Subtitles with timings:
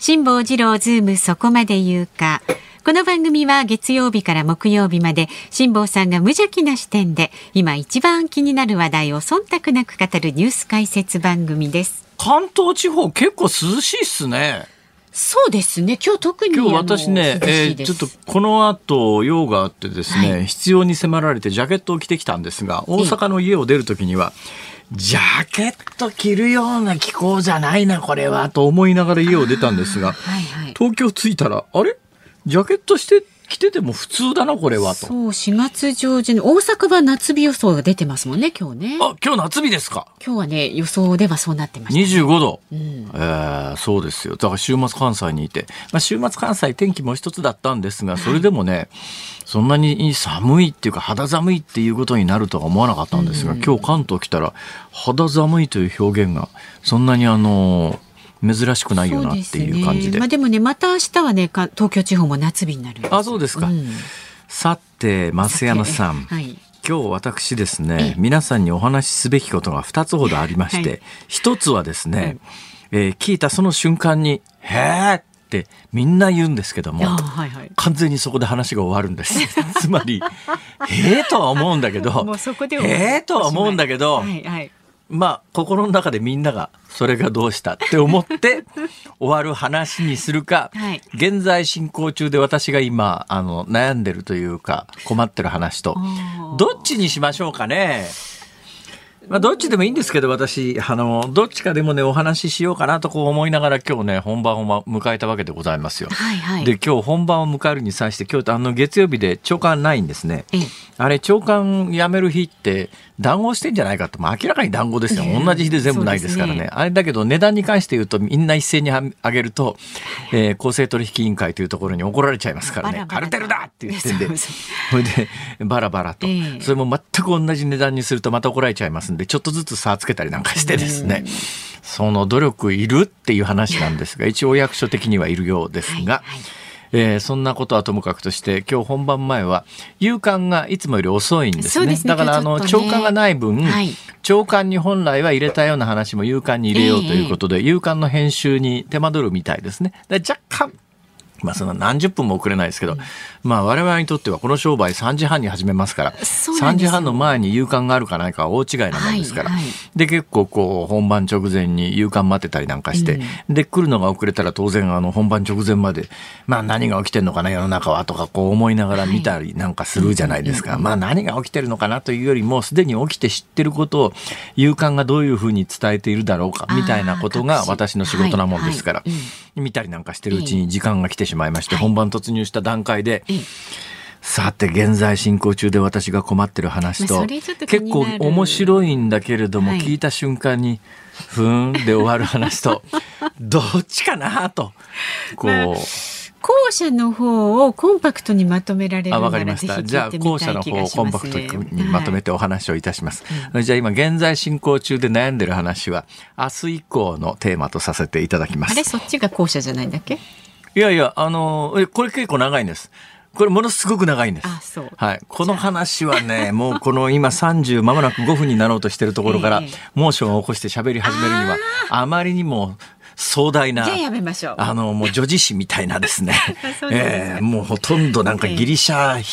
[0.00, 2.40] 辛坊治郎ズームそこまで言うか。
[2.84, 12.06] この番組は月曜日から木曜日まで辛坊さんが無邪気な視点で今一番気になる話題を忖度なく語るニュース解説番組です。
[12.16, 13.48] 関東地方結構涼
[13.80, 14.66] しいっすね。
[15.10, 15.98] そうですね。
[16.02, 24.32] 今日特に今日私ね、えー、ちょっとこの後用があってですね、はい、必要に迫られてジャケットを着てきたんですが大阪の家を出るときには、
[24.92, 28.48] ジャケット着るような気候じゃないなこれは。
[28.48, 31.98] と思いながら家を出たんですが、はいはい、東京着いたらあれ？
[32.46, 35.06] ジャケットして着てても普通だなこれはと。
[35.06, 38.98] そう4月上旬大阪は夏日予想が出てますもんね今日ね。
[39.00, 40.06] あ今日夏日ですか？
[40.24, 42.22] 今日はね予想ではそうなってました、ね。
[42.22, 42.60] 25度。
[42.72, 44.36] うん、えー、そうですよ。
[44.36, 48.76] だから週末関西にいて、まあ週末関西天気も一つだったんですがそれでもね。
[48.76, 48.88] はい
[49.48, 54.52] そんなに寒いっていうか肌寒いっていうことになるとは思わなかったんですが、うん、今日関東来たら
[54.92, 56.50] 肌寒いという表現が
[56.82, 57.98] そんなにあの
[58.42, 60.12] 珍しくないよなっていう感じで。
[60.12, 63.66] でね、まあでもね、また明日はね、東京地方も夏日になるあ、そうですか。
[63.66, 63.88] うん、
[64.48, 66.22] さて、増山さん。
[66.22, 66.58] はい。
[66.88, 72.38] 今日私ですね、皆さんにお話しすべきことが2つほどありまして、一、はい、つはですね、
[72.92, 77.04] うん、えー、聞いたその瞬間に、へーってみんな言うんですけども、
[77.76, 79.38] 完全にそこで話が終わるんです。
[79.80, 80.22] つまり、
[80.88, 84.70] へーとは思うんだけど、へーとは思うんだけど、はいはい
[85.08, 88.64] まあ心の中でみんながそれがどうしたって思って
[89.18, 95.96] 終わる話にするか、はい、現在進行中で私が今あの悩んでるというか困ってる話と
[96.58, 98.06] どっちにしましょうかね。
[99.28, 106.08] まあ、どっちでもいいんですけど、私、あの、どっちかでもね、お話ししようかなとこう思いながら今日ね、本番を迎えたわけでございますよ。
[106.10, 110.46] はいはい、で、今日本番を迎えるに際して、今日あの、月曜日で長官ないんですね。
[110.96, 112.88] あれ、長官辞める日って、
[113.20, 115.24] 談合してんじゃないかと、まあ、明らかに談合ですよ。
[115.44, 116.60] 同じ日で全部ないですからね。
[116.60, 116.68] ね。
[116.70, 119.76] あれだけど、値段に関して言うと、みんな一斉に上げると、
[120.32, 123.04] えー、公正取引委員会というところに怒られちゃいますからね。
[123.08, 125.28] カルテルだって言ってんで、それで、
[125.64, 131.24] バラバラと、えー、それも全く同じ値段にするとまた怒られちゃいますんで、ちょっとずつ差つけたりなんかしてですね、
[131.82, 136.22] その努力いるっていう話なんですが、一応役所的にはいるようですが、はいはい
[136.92, 139.64] えー、そんなことはともかくとして今日本番前は
[139.98, 141.96] 夕刊がいつもより遅いんですね。
[141.96, 143.90] すねだからあの、長官がない分、はい、
[144.22, 149.92] 長官に本来は入れたような話も夕刊に入れようということで、えー、夕刊の編集に手間取るみたいですね。
[150.08, 150.72] で若干
[151.42, 152.98] まあその何十分も遅れないですけど、うん、
[153.42, 166.08] まあ我々にとってはこの商売3時半に始めますから、3時半の前に夕刊があるかないかは大違いなもんですから、はいはい、で結構こう本番直前に夕刊待ってたりなんかして、うん、で来るのが遅れたら当然あの本番直前まで、
[166.46, 170.72] まあ何が起きてんのかな世の中はとかこう思いながら見たりなんかするじゃないですか。
[170.72, 174.12] はい、まあ何が起きてるのかなというよりもすでに起きて知ってることを
[174.56, 179.04] 夕刊がどういうふうに伝えているだろうかみたいなことが私の仕事なもんですから、
[179.54, 183.24] 見たりなんかしてるうちに時間が来てしまいまして、本番突入した段階で、
[184.20, 187.24] さて現在進行中で私が困ってる話と
[187.66, 190.80] 結構面白いんだけれども、聞いた瞬間に
[191.28, 192.82] ふーんで終わる話と
[193.40, 194.72] どっちかなと
[195.36, 195.76] こう。
[196.40, 199.82] 後者の方をコンパクトにまとめられるあ、わかりました。
[199.82, 203.24] じゃあ、後者の方をコンパクトにまとめてお話をいたします。
[203.52, 206.06] はい、じゃあ、今、現在進行中で悩んでる話は、
[206.38, 208.72] 明日以降のテーマとさせていただきます。
[208.72, 210.18] あれ、そっちが後者じゃないんだっけ？
[210.78, 212.92] いやいや、あの、え、これ結構長いんです。
[213.34, 214.46] これものすごく長いんです。
[214.96, 215.20] はい。
[215.26, 219.60] この話はね、もうこの今30間もなく5分になろうとしてるところから、
[219.96, 221.56] モーションを起こして喋り始めるには、
[221.90, 222.76] あまりにも
[223.18, 223.84] 壮大な、
[224.58, 226.34] あの、もう女子誌みたいなですね、
[226.92, 229.24] えー、もうほとんどなんかギリシャ悲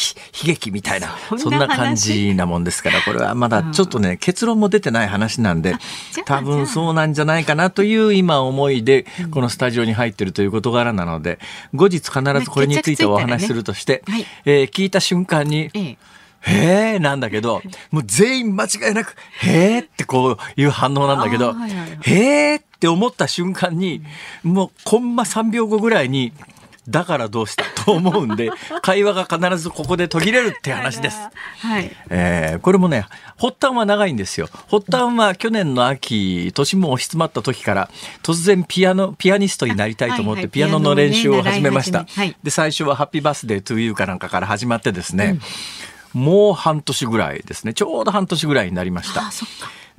[0.44, 5.76] 劇みたいな、そんな感じなもんですから、これはまだちょっとね、結論も出てない話なんで、
[6.26, 11.38] 多分そうなんじゃないかなという今思いで、このスタジオに入ってるという事柄なので、
[11.76, 14.04] 後日必ずこれについてお話しするとして、
[14.46, 15.70] えー、聞いた瞬間に、
[16.46, 17.62] へえなんだけど、
[17.92, 21.56] もう全員間違いなく、へえってこういう反応なんだけど、
[22.02, 24.04] へえって思った瞬間に、
[24.44, 26.34] もうコンマ3秒後ぐらいに、
[26.88, 28.52] だからどうしたと思うんで、
[28.84, 31.18] 会話が必ずここで途切れるって話です。
[31.60, 31.92] はい。
[32.10, 33.08] えー、これもね、
[33.40, 34.48] 発端は長いんですよ。
[34.70, 37.90] 発端は去年の秋、年も押し詰まった時から、
[38.22, 42.06] 突然ピアノ、ピアニストになりたいと思って、ピアノの練習を始めました。
[42.44, 45.42] で、最初はハッピーバースデートゥーユーかなんかから始まってですね、うん、
[46.16, 49.30] もう半年ぐらいですね、ちょうど半年ぐらいになりました。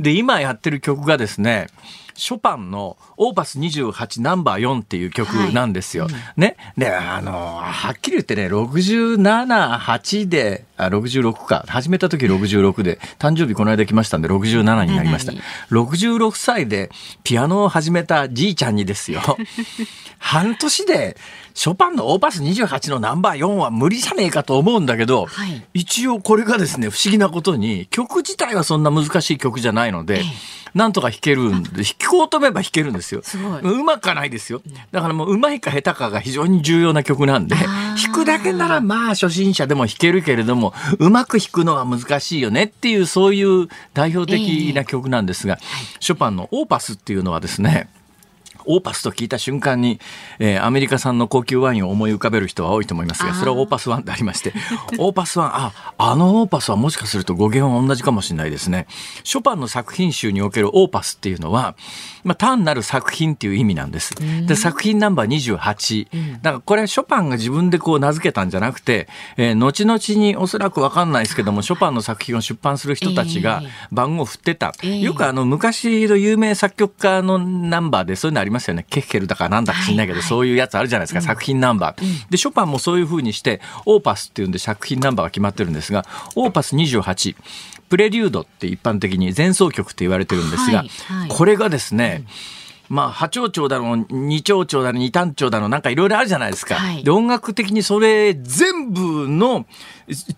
[0.01, 1.69] で、今やってる曲がですね、
[2.15, 6.05] ショパンのオーパス28ナンバー4っていう曲なんですよ。
[6.05, 6.57] はいうん、ね。
[6.79, 11.65] で、あの、はっきり言ってね、67、8で、あ、66か。
[11.69, 15.33] 始めた時66で、誕生日この間来ましたんで67になりました。
[15.71, 16.91] 66歳で
[17.25, 19.21] ピアノを始めたじいちゃんにですよ。
[20.19, 21.17] 半年で、
[21.55, 30.23] ショパンのオーパス28のナンバー4は無理じゃねえかと思うんだけど、はい、一応これがですね、不思議なことに、曲自体はそんな難しい曲じゃないので、
[30.75, 33.23] なんとか弾けるんで、 弾こうと思えば弾けるんですよ。
[33.25, 34.61] すうまくはないですよ。
[34.93, 40.66] だからもううまいか下手かが非常に重要な曲なんで、弾くだけならまあ初心者でも弾けるけれども、
[40.99, 47.89] うまく弾くのは難しいよねっていうそういう代表的な曲なんですが、えー、ショパンのオーパスっていうのはですね、
[48.67, 50.01] オーパスと聞いた瞬間に、
[50.39, 54.53] えー、アメリカ産の高級ワインを思い浮かべる人は多いと思いますが、それはオーパスワンでありまして、
[54.99, 58.87] オーパスワン、あ、あのオーパスはもしかすると語源は同じかもしれないですね。
[59.25, 61.77] ショパンの作品集におけるオーパスっていうのは、
[62.25, 64.15] まあ、単なる作品っていう意味なんです。
[64.47, 66.07] で、作品ナンバー28。
[66.43, 73.63] だからこれショパンが自分でこう名付けたんじゃなくて、えー、後々におそらくわかんないですけども、ショパンの作品を出版する人たちが
[73.93, 74.73] 番号を振ってた。
[74.83, 78.87] よくあの昔の有名作曲家のナンバーでそういうのありますよね。
[78.89, 82.31] ケッケルだかなんだか知んないけど、はいはい、そういうやつあるじゃないですか、うん、作品ナンバー。
[82.31, 86.05] で、ショパンもそういうふうにして、オーパスっていうんで作品ナンバーが決まってるんですが、
[86.35, 87.37] オーパス28。
[87.89, 92.25] プレリュードって一般的に前奏曲って言われてるんですが、はいはい、これがですね、
[92.89, 96.77] まあ、波長長だの、二長長だの、二単長だの、なんかいろいろあるじゃないですか。
[96.77, 99.67] はい、で、音楽的にそれ全部の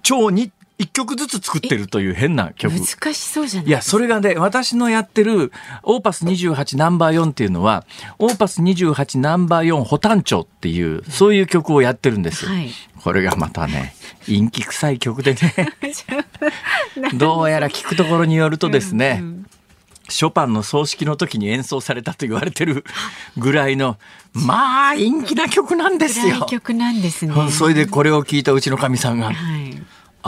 [0.03, 2.73] 長に一曲ずつ作ってるという変な曲。
[2.73, 5.53] 難しそうじゃないいや、それがね、私のやってる
[5.83, 7.85] オーパス28ナンバー4っていうのは、
[8.19, 12.53] オーパス28ナンバー4補単調っていう、そういう曲をやってるんですよ。
[12.53, 12.71] はい、
[13.03, 13.95] これがまたね、
[14.27, 15.53] 陰気臭い曲でね、
[17.15, 19.47] どうやら聞くところによるとですね、うんうん
[20.11, 22.83] ショパンの葬式の時に演奏されたと言われてる
[23.37, 23.99] ぐらいの、
[24.33, 26.47] まあ、陰気な曲なんですよ。
[26.49, 27.51] 曲なんですね。
[27.51, 29.83] それでこれを聞いたうちのかみさんが、はい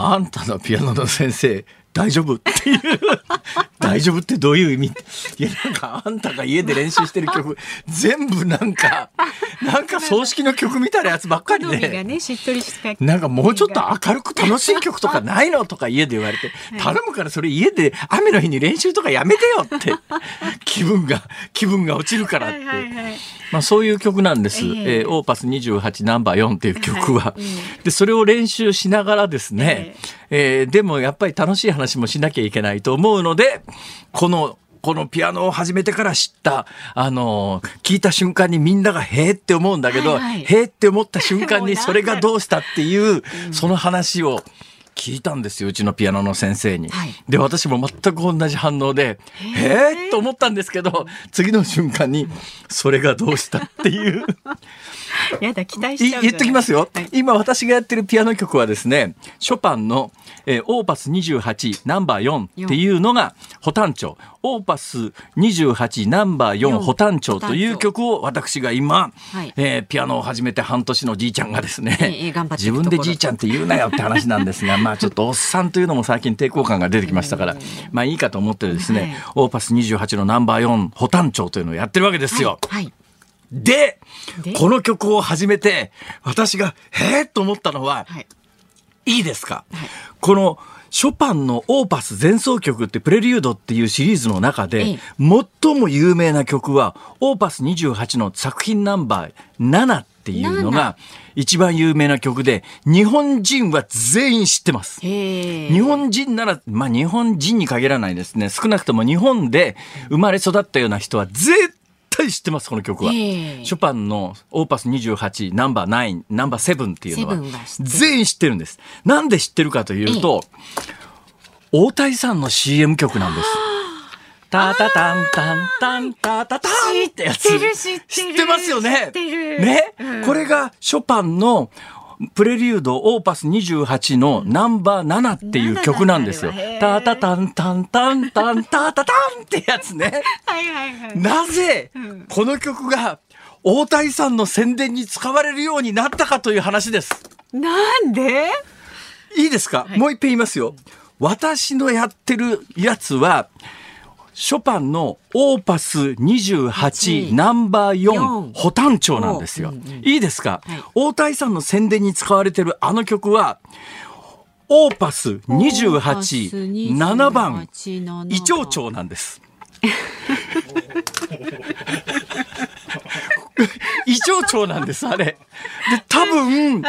[0.07, 2.35] あんたのピアノの先生大丈夫？
[2.35, 2.79] っていう。
[3.79, 4.87] 大丈夫ってどういう意味？
[5.37, 7.57] いやなんかあんたが家で練習してる曲
[7.87, 9.09] 全部なんか
[9.61, 11.89] なんか葬式の曲みたいなやつばっかりで、ね、
[12.99, 19.93] なんかもうちょっと明るく楽しい曲とかないのとか家で言われて、頼むからそれ家で雨の日に練習とかやめてよって。
[20.65, 21.21] 気分が
[21.53, 22.59] 気分が落ちるからって、
[23.51, 29.95] まあ、そういう曲なんです、えー、えー、オーパス28ナンバー4っていう曲は、はい、でそれを練習しながらですね、
[30.29, 33.61] えー、えー、でもやっぱり楽しい話もしなきゃいけないと思うので
[34.11, 44.43] このこのピアノを始めてから知った、あの、聞いた瞬間にみんながへえって思うんだけど、はいはい、へえって思った瞬間に それがどうしたっていう、その話を
[44.95, 46.89] 聞いたんですよ、うちのピアノの先生に。
[46.89, 49.19] はい、で、私も全く同じ反応で、
[49.55, 52.27] へえと思ったんですけど、次の瞬間に、
[52.69, 54.25] それがどうしたっていう。
[55.41, 60.11] やだ、期待し言っときますよ、はい、今私がやってるピアノ曲はですね、ショパンの、
[60.45, 64.17] えー、オーパス28ナンバー4っていうのが補単調。
[64.43, 77.55] オーパス28ナンバー4補単調という曲を私が今、はい、えー、ピアノを始めて半年のじいちゃんがですね、えー、自分でじいちゃんって言うなよって話なんですが、ま あちょっとおっさんというのも最近抵抗感が出てきましたから、
[77.91, 82.59] まあいいかと思ってですね、はい、オーパス28のナンバー4補単調というのをやってるわけですよ。
[82.69, 82.93] はい、はい。
[83.51, 83.99] で
[84.57, 85.91] この曲を始めて、
[86.23, 88.27] 私が、へえと思ったのは、はい、
[89.05, 89.89] いいですか、はい、
[90.21, 90.57] この、
[90.89, 100.95] ショパンのオーパス前奏曲ってプレリュードっていうシリーズの中で、最も有名な曲は、オーパス28の作品ナンバー7っていうのが
[101.35, 105.01] 一番有名な曲で、日本人は全員知ってます。
[105.01, 108.49] 日本人なら、まあ日本人に限らないですね。
[108.49, 109.75] 少なくとも日本で
[110.09, 111.73] 生まれ育ったような人は絶
[112.11, 113.15] かり知ってますこの曲は、え。
[113.61, 117.37] ー、ショパンのオーパス28ナンバー9ナンバー7っていうのは
[117.79, 118.79] 全員知ってるんです。
[119.05, 123.47] なんで知ってるかというと、えー、大谷さんの CM 曲なんです
[124.51, 127.43] タタタンタンタンタタタンってやつ。
[127.43, 129.09] 知ってる知ってますよね。
[129.15, 131.71] ね、うん、これがショパンの
[132.35, 136.51] プレリュードオーパス28のナンバー7っていう曲なんですよ。
[136.81, 140.21] タタタンタンタンタンタタタンってやつね。
[140.45, 141.17] はいはいはい。
[141.17, 141.89] なぜ
[142.27, 143.19] この曲が
[143.63, 147.23] 大谷さんの宣伝に使われるようになったかという話です。
[147.53, 148.51] なんで
[149.37, 150.75] いいですか、はい、もう一遍言いますよ。
[151.19, 153.47] 私のやってるやつは、
[154.41, 159.71] ショパンのオーパス28ナンバー4補単調なんですよ。
[160.01, 163.59] いいですか、はい、大谷さんの宣伝に使われてるあの曲は、
[164.67, 169.43] オーパス28、7番、イチョウチョウなんです。
[174.05, 175.25] 異常長なんです、あれ。
[175.25, 175.37] で、
[176.07, 176.81] 多分、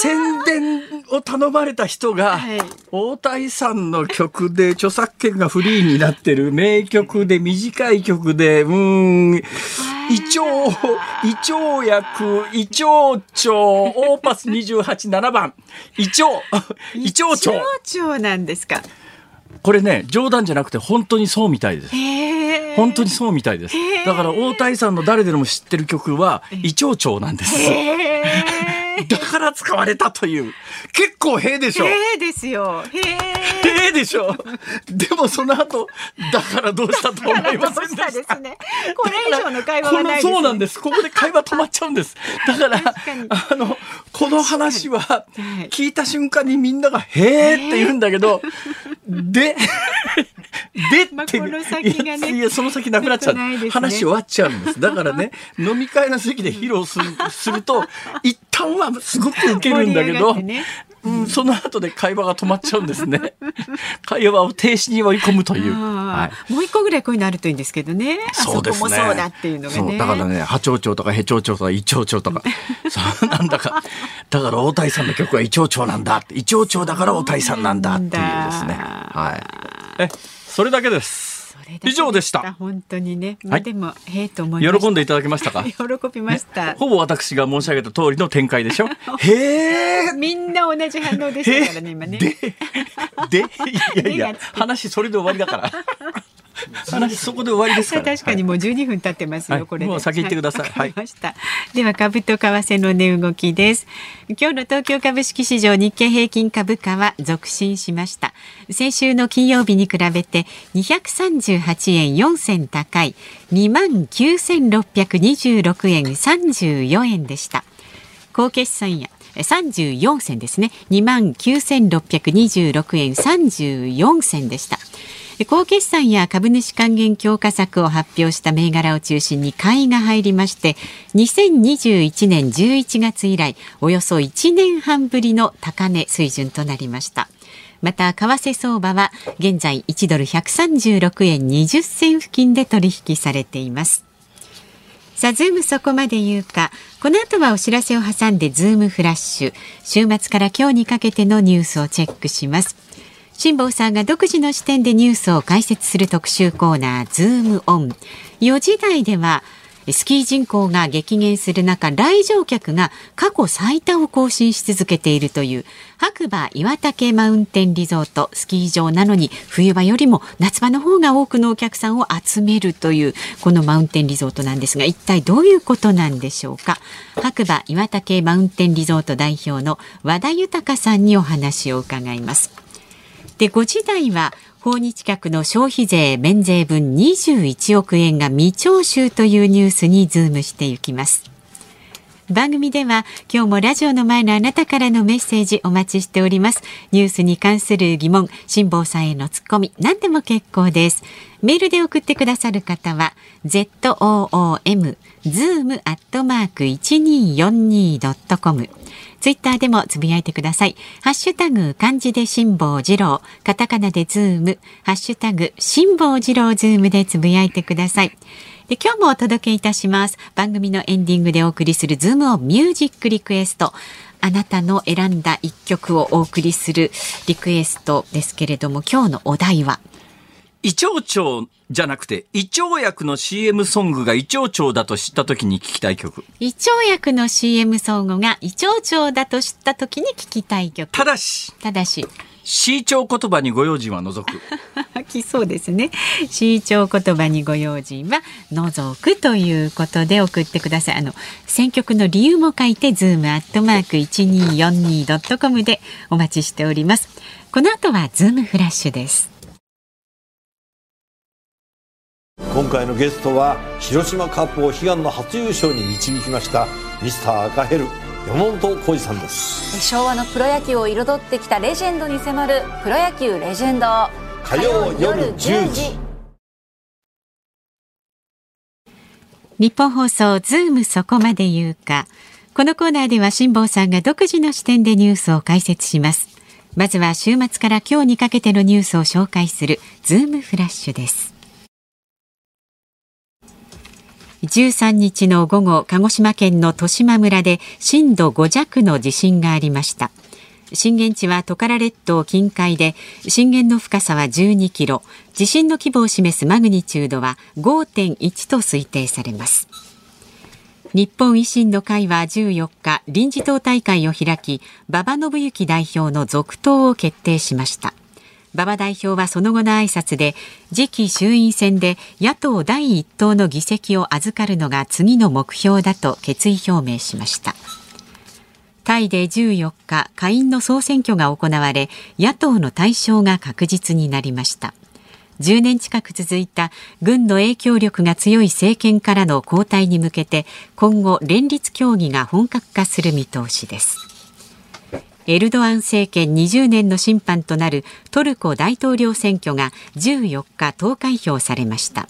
[0.00, 2.60] 宣伝を頼まれた人が、はい、
[2.90, 9.40] 大谷さんの曲で著作権がフリーになってる名曲で短い曲で、うん、胃
[10.38, 10.78] 腸、
[11.24, 13.22] 胃腸薬、胃腸腸、
[13.52, 15.54] オーパス28、7番、
[15.96, 16.42] 胃腸、
[16.94, 17.52] 胃腸腸。
[17.52, 17.56] 胃
[17.92, 18.82] 腸腸なんですか。
[19.62, 21.94] これね、冗談じゃなくて本当にそうみたいです。
[22.76, 23.74] 本当にそうみたいです。
[24.06, 27.54] だから大谷さんの誰でも知ってる曲は、イチョウチョウなんです。
[29.08, 30.54] だから使われたという。
[30.92, 31.86] 結構へでしょ。
[31.86, 32.84] へですよ。
[32.92, 34.36] へでしょ。
[34.88, 35.88] でもその後、
[36.32, 38.36] だからどうしたと思いませんでした。
[38.36, 38.56] ね、
[38.96, 40.80] これ以上の会話はないそうなんです。
[40.80, 42.16] ここで会話止まっちゃうんです。
[42.46, 42.80] だから、
[43.50, 43.76] あの、
[44.12, 45.26] この話は、
[45.70, 48.42] 聞いた瞬間にみんなが、へえって言うんだけど、
[49.06, 49.56] で、
[50.90, 51.26] でって、まあ、
[51.64, 54.80] 先がね、いや、その先なくなっちゃう、ね、話終わっちゃうんです。
[54.80, 57.84] だからね、飲み会の席で披露するすると、
[58.22, 60.64] 一旦はすごく受けるんだけど、ね、
[61.04, 63.34] うん、その後で会話が止まっちゃうんですね。
[64.04, 65.72] 会話を停止に追い込むという。
[65.72, 68.18] はい、もう一個ぐらいこういうのあるといいんですけどね。
[68.32, 68.90] そうですね。
[68.90, 69.98] そそうだっていうのがね。
[69.98, 72.42] だからね、波長長とかへ長長とか胃長長とか、
[72.90, 73.82] そうなんだか。
[74.30, 76.22] だから大谷さんの曲は胃長長なんだ。
[76.32, 78.10] 胃長長だから大谷さんなんだっていうで
[78.52, 78.76] すね。
[78.78, 79.38] は
[79.98, 80.02] い。
[80.02, 80.08] え、
[80.46, 81.37] それだけです。
[81.84, 82.54] 以上でした。
[82.58, 83.38] 本当にね。
[83.48, 85.64] はい、でも、へえと思い喜んでいただけましたか？
[85.68, 85.72] 喜
[86.12, 88.88] びました、ほぼ私が申し上げた通りの展開でしょ？
[89.20, 90.12] へえ。
[90.16, 92.18] みんな同じ反応でしたからね、今ね。
[92.18, 92.36] で、
[93.30, 93.42] で、い
[93.98, 95.72] やいや、 話それで終わりだから。
[96.90, 100.70] 話そこで終わりですか確かにもう12分経ってますよ、はい、これもう先行ってください。
[100.70, 100.94] はい。
[101.74, 103.86] では株と為替の値動きです。
[104.28, 108.32] 今日の東京株式市場日経平均株価は続伸しました。
[108.70, 113.14] 先週の金曜日に比べて238円4銭高い
[113.52, 117.64] 2万9626円34円でした。
[118.32, 120.70] 高決算や34銭ですね。
[120.90, 124.78] 2万9626円34銭でした。
[125.44, 130.76] 高決算や株主還元強化策を発表した銘柄を中心に買いが入りまして
[131.14, 137.28] 2021年11月以来およそ1年半ぶりの高値水準となりました
[137.82, 144.08] また為替相場は現在1ドル136円20銭付近で取引されています
[145.18, 146.70] さあ、ズームそこまで言うか。
[147.02, 149.52] この後はお知らせを挟んでズームフラッシュ。
[149.82, 152.87] 週末から今日にかけてのニュースをチェックします。
[153.38, 157.90] 辛坊さんが独自の視点でニュースを解説する特集コーナーズームオン
[158.40, 159.44] 4時台では
[159.92, 165.64] スキー人口が激減する中来場客が過去最多を更新し続けているという
[165.98, 176.80] 白馬岩岳マウンテンリゾートスキー場なのに冬場よりも夏場の方が多くのお客さんを集めるというこのマウンテンリゾートなんですが一体どういうことなんでしょうか？
[177.22, 182.50] 白馬岩岳マウンテンリゾート代表の和田豊さんにお話を伺います。
[183.38, 191.30] で5時台は訪日客の消費税免税分21億円が未徴収というニュースにズームしていきます。
[192.30, 196.60] 番組では今日もラジオの前のあなたからのメッセージお待ちしております。
[196.92, 201.02] ニュースに関する疑問辛坊さんへのツッコミ何でも結構です。
[201.40, 203.14] メールで送ってくださる方は
[203.46, 208.68] zoom zoom アットマーク 1242.com
[209.20, 210.76] ツイッターでもつぶやいてください。
[211.02, 218.16] ハッシュタグ漢字で辛坊治郎、カタカナでズーム、ハッシュタグ辛坊治郎ズームでつぶやいてください。
[218.68, 220.18] で今日もお届けいたします。
[220.34, 223.72] 番組のエンディングでお送りするズームをミュージックリクエスト。
[224.20, 226.90] あなたの選んだ一曲をお送りする
[227.26, 229.80] リクエストですけれども、今日のお題は
[230.68, 236.22] イ長調じゃなくて、胃腸薬の CM ソングが胃腸腸だと知った時に聞きたい曲。
[236.40, 240.90] 胃腸薬の CM ソングが胃腸腸だと知った時に聞きたい曲。
[240.90, 241.54] ただし。
[241.62, 242.06] ただし。
[242.44, 244.40] C 調言葉にご用心は除く。
[245.04, 245.90] き そうですね。
[246.28, 248.20] C 調言葉にご用心は
[248.52, 250.96] 除くということで送ってください。
[250.96, 251.14] あの
[251.46, 257.08] 選曲の理由も書いてズームアットマーク一二四二ドットコムでお待ちしております。
[257.52, 259.37] この後はズームフラッシュです。
[262.38, 266.66] 今回のゲストは広島カープを悲願の初優勝に導きました
[267.02, 267.86] ミスター赤ヘル
[268.28, 269.80] 山本浩二さんです。
[269.80, 273.86] 昭和のプロ野球を彩ってきたレジェンドに迫る「プロ野球レジェンド」
[274.44, 275.98] 火曜夜10時。
[279.58, 282.06] ニッポン放送ズームそこまで言うか。
[282.54, 286.28] このコーナーでは辛坊さんが独自の視点でニュースを解説します。
[286.76, 291.27] まずは週末から今日にかけてのニュースを紹介するズームフラッシュです
[294.44, 300.12] 13日の午後、鹿児島県の十島村で震度5弱の地震がありました。
[300.72, 302.94] 震源地はトカラ列島近海で
[303.26, 305.02] 震源の深さは12キロ。
[305.34, 309.66] 地震の規模を示すマグニチュードは5.1と推定されます。
[310.94, 317.92] 日本維新の会は14日臨時党大会を開き馬場信之代表の続投を決定しました。
[318.58, 320.34] 馬場代表はその後の挨拶で
[320.74, 327.54] 次期衆院選で野党第一党の議席を預かるのが次の目標だと決意表明しました。
[328.82, 331.88] タイで14日下院の総選挙が行われ
[332.18, 334.74] 野党の対象が確実になりました。
[335.38, 344.17] 10年近く続いた軍の影響力が強い政権からの交代に向けて今後連立協議が本格化する見通しです。
[345.30, 352.08] エルドアン政権20年の審判となるトルコ大統領選挙が14日投開票されました。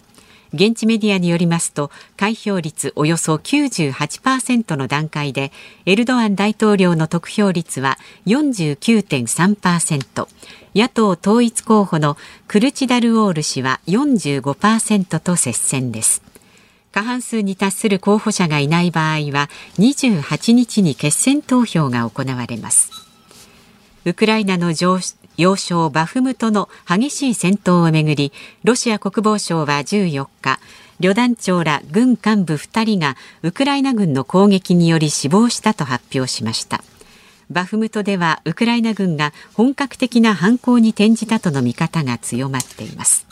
[0.54, 5.50] 現地メディアによりますと開票率およそ98%の段階で
[5.84, 10.28] エルドアン大統領の得票率は49.3%
[10.76, 16.22] 野党統一候補のクルチダルオール氏は45%と接戦です。
[16.92, 23.07] 過半数に達する候補者がいない場合は28日に決選投票が行われます。
[24.08, 24.72] ウクライナの
[25.36, 28.32] 要衝バフムトの激しい戦闘をめぐり
[28.64, 30.60] ロシア国防省は14日
[30.98, 36.82] 旅団長ら軍幹部2人がウクライナ軍の攻撃により死亡したと発表しました。
[37.50, 43.27] バフムトではウクライナ軍が本格的な反攻に転じたとの見方が強まっています。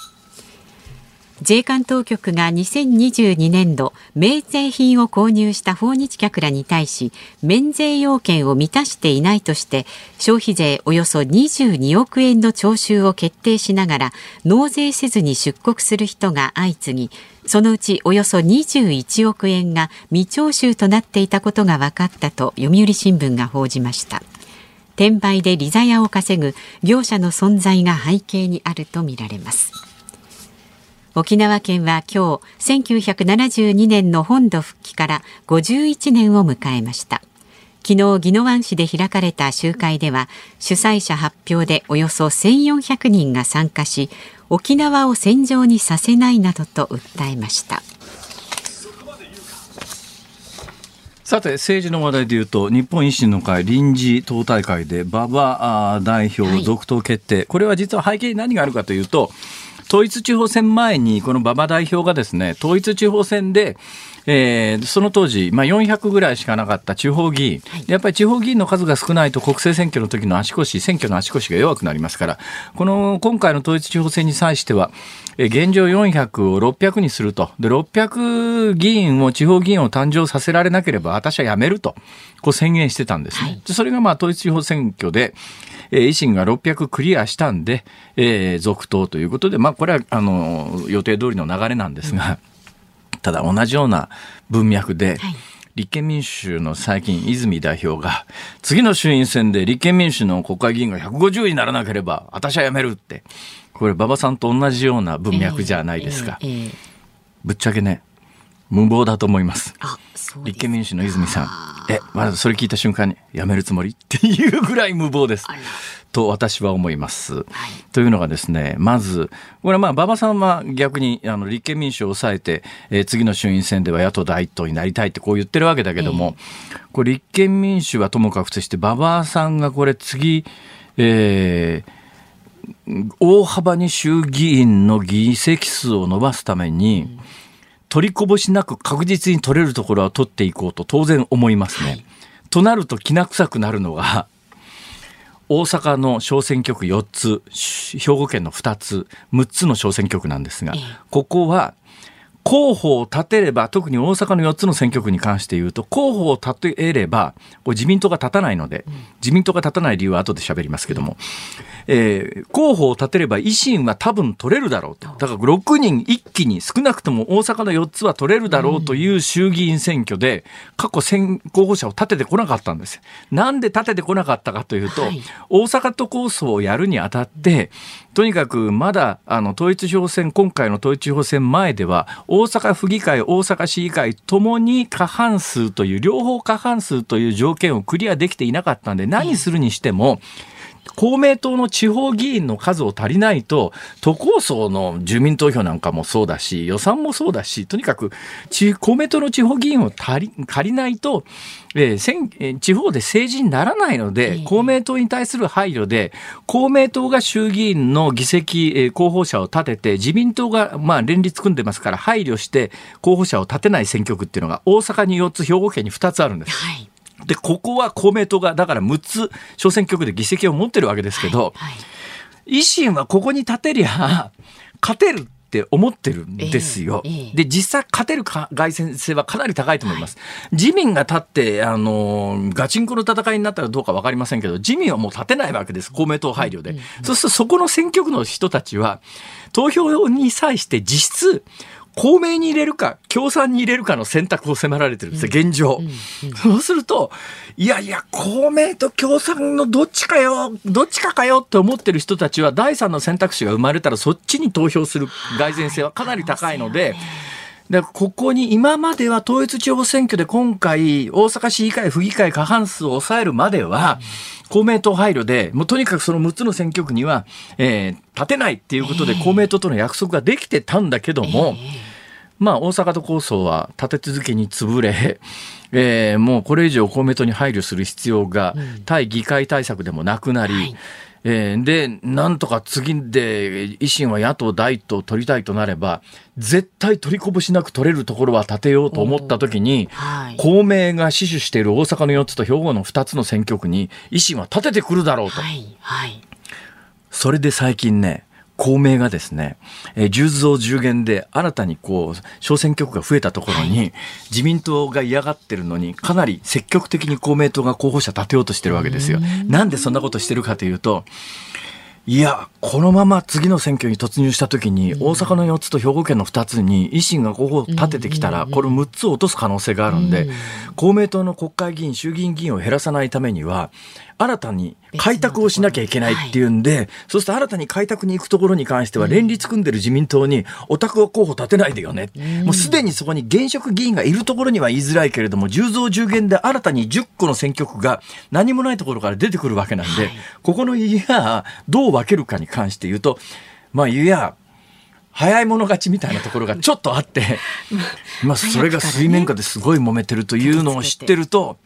[1.43, 9.87] 税関当局が2022年度免税品を購入した訪日客らに対し免税要件を満たしていないとして
[10.19, 14.13] 消費税およそ22億円の徴収を決定しながら
[14.45, 17.11] 納税せずに出国する人が相次ぎ
[17.47, 24.23] そのうちおよそ21億円が未徴収となっていたことが分かったと読売新聞が報じました。
[24.97, 29.96] 転売で利ザヤを稼ぐ業者の存在が背景にあるとみられます。
[31.19, 37.23] 沖縄県は今日1972年の本土復帰から51年を迎えました。
[37.83, 44.11] 昨日宜野湾市で開かれた集会では主催者発表でおよそ1400人が参加し
[44.51, 47.83] 沖縄を戦場にさせないなどと訴えました。
[51.25, 59.33] さて政治の話題でいうと日本維新の会臨時党大会で馬場代表続投決定、はい、これは実は背景に何があるかというと
[59.89, 63.77] 統一地方選前にこの馬場代表がですね統一地方選で
[64.27, 72.39] えー、その当時、まあ、400ぐらいしかなかった地方議員、はい、やっぱり地方議員の数が少ないと国政選挙の時の足腰、選挙の足腰が弱くなりますから、
[72.75, 74.91] この今回の統一地方選に際しては、
[75.39, 77.51] 現状400を600にすると。
[77.61, 81.95] で、600議員を、地方議員を誕生させられなければ私は辞めると、
[82.41, 83.51] こう宣言してたんですね。
[83.51, 85.35] はい、それがまあ統一地方選挙で、
[85.91, 87.85] えー、維新が600クリアしたんで、
[88.17, 92.39] えー、続投ということで、まあこれは、あの、予定通りの流れなんですが、うん
[93.27, 94.09] ただ同じような
[94.51, 95.35] 文脈で、はい
[95.75, 98.25] 立憲民主の最近、泉代表が、
[98.63, 103.23] 次の衆院選で立憲民主の国会議員が150にならなければ、私は辞めるって。
[103.75, 106.39] これ、馬場さんと同じような文脈じゃないですか。
[106.41, 106.75] えーえー、
[107.45, 108.01] ぶっちゃけね、
[108.71, 109.75] 無謀だと思います。
[110.45, 111.49] 立憲民主の泉さん。
[111.89, 113.91] え、まずそれ聞いた瞬間に、辞めるつもり？
[113.91, 115.47] っていうぐらい無謀です。
[116.13, 117.35] と私は思います。
[117.35, 117.45] はい、
[117.93, 119.31] というのがですね、まず、
[119.63, 126.37] これはまあ、馬場さんは逆にあの立憲民主を抑えて、えー、次の衆院選では野党第一党になりたいってこう言ってるわけだけども、
[126.73, 130.45] えー、これ立憲民主はともかくとして、馬場さんがこれ次、
[130.97, 137.19] えー、大幅に衆議院の議席数を伸ばすために、
[137.89, 141.91] 取りこぼしなく確実に取れるところは取っていこうと当然思いますね。
[141.91, 142.05] はい、
[142.51, 144.27] となるときな臭くなるのが、
[145.49, 147.43] 大阪の小選挙区4つ、
[147.97, 150.75] 兵庫県の2つ、6つの小選挙区なんですが、
[151.11, 151.75] ここは
[152.47, 158.85] 候補を立てれば、特に大阪の4つの選挙区に関して言うと、候補を立てれば、これ自民党が立たないので、
[159.21, 161.17] 自民党が立たない理由は後で喋りますけども、
[161.89, 165.09] えー、候補を立てれば維新は多分取れるだろうと。
[165.09, 170.45] だから6人一気に少なくとも大阪の4つは取れるだろうという衆議院選挙で、
[170.77, 173.01] 過去選候補者を立ててこなかったんです。
[173.33, 177.71] なんで立ててこなかったかというと、はい、大阪都構想をやるにあたって、
[178.15, 190.21] とにかくまだあの統一地方選、今回の統一地方選前では、大阪府議会、大阪市議会ともに過半数という、両方過半数という条件をクリアできていなかったんで、何するにしても、
[190.95, 198.11] 公明党の地方議員の数を足りないと、都構想の住民投票なんかもそうだし、予算もそうだし、とにかく
[198.81, 201.25] 公明党の地方議員を足り借りないと、
[201.75, 206.13] えー、地方で政治にならないので、公明党に対する配慮で、
[206.47, 212.71] 公明党が衆議院の議席、えー、候補者を立てて、自民党が、まあ、連立組んでますから、配慮して
[213.01, 216.53] 候補者を立てない選挙区っていうのが、大阪に4つ、兵庫県に2つあるんです。
[216.53, 216.91] はい
[217.27, 221.79] で、ここは公明党が、だから6つ小選挙区で議席を持ってるわけですけど、はいは
[222.47, 224.31] い、維新はここに立てりゃ、
[224.81, 227.03] 勝てるって思ってるんですよ。
[227.05, 230.17] えーえー、で、実際勝てるか外戦性はかなり高いと思います。
[230.17, 235.93] はい、自民が立って、あの、ガチンコの戦いになったらどうかわかりませんけど、自民はもう立てないわけです。
[235.93, 236.71] 公明党配慮で。
[236.71, 239.01] うんうんうん、そうするとそこの選挙区の人たちは、
[239.53, 241.45] 投票に際して実質、
[241.97, 245.81] 公明に入れるか、共産に入れるかの選択を迫られてるんですよ、現状。
[246.43, 247.11] そうすると、
[247.57, 256.95] いやいや、公明と共産のどっちかよ、どっちかかよって思ってる人たちは、第三の選択肢が生まれたら、そっちに投票する蓋然性はかなり高いので、
[257.71, 263.99] でここに今までは統一地方選挙で今回大阪市議会府議会過半数を抑えるまでは、
[264.49, 267.27] 公明党配慮でもうとにかくその6つの選挙区には、
[267.59, 271.57] えー、立てないっていうことで公明党との約束ができてたんだけども、
[272.39, 275.19] まあ大阪都構想は立て続けに潰れ、
[275.73, 280.77] えー、もうこれ以上公明党に配慮する必要が対議会対策でもなくなり、うんはい
[281.29, 286.01] えー、で、なんとか次で維新は野党第一党取りたいとなれば、
[286.39, 295.41] 絶対取りこぼしなく取れるところは立てようと思ったときに、はい、公明が死守している大阪の4つと兵庫の2つの選挙区に維新は立ててくるだろうと。
[295.41, 296.21] はいはい、
[297.11, 298.25] それで最近ね、
[298.57, 299.57] 公明がですね、
[299.95, 303.93] えー、10増10減で新たにこう、小選挙区が増えたところに、
[304.31, 309.21] 自民党が嫌がってるのに、かなり積極的に公明党が候補者立てようとしてるわけですよ。
[309.47, 311.05] なんでそんなことしてるかというと、
[312.07, 320.29] いや、このまま次の選挙に突入したときに、大阪の4つと兵庫県の2つに維新が候補を立ててきたら、これ6つを落とす可能性があるんで、
[320.75, 323.71] 公明党の国会議員、衆議院議員を減らさないためには、
[324.19, 332.11] 新たに開拓をしなきゃいけないっていうんで、はい、そうすると新たに開拓に行くところに関しては、連立組んでる自民党に、お宅は候補立てないでよね。
[332.45, 338.03] もうすでにそこに現職議員がいるところには言いづらいけれども、10増10減で新たに10個の選挙区が
[338.33, 343.19] 何もないところから出てくるわけなんで、はい、ここの家がどう分けるかに関して言うと、
[343.73, 344.35] まあ、いや、
[345.13, 347.39] 早い者勝ちみたいなところがちょっとあって、
[348.25, 351.59] まあ、それが水面下ですごい揉めてるというのを知ってると、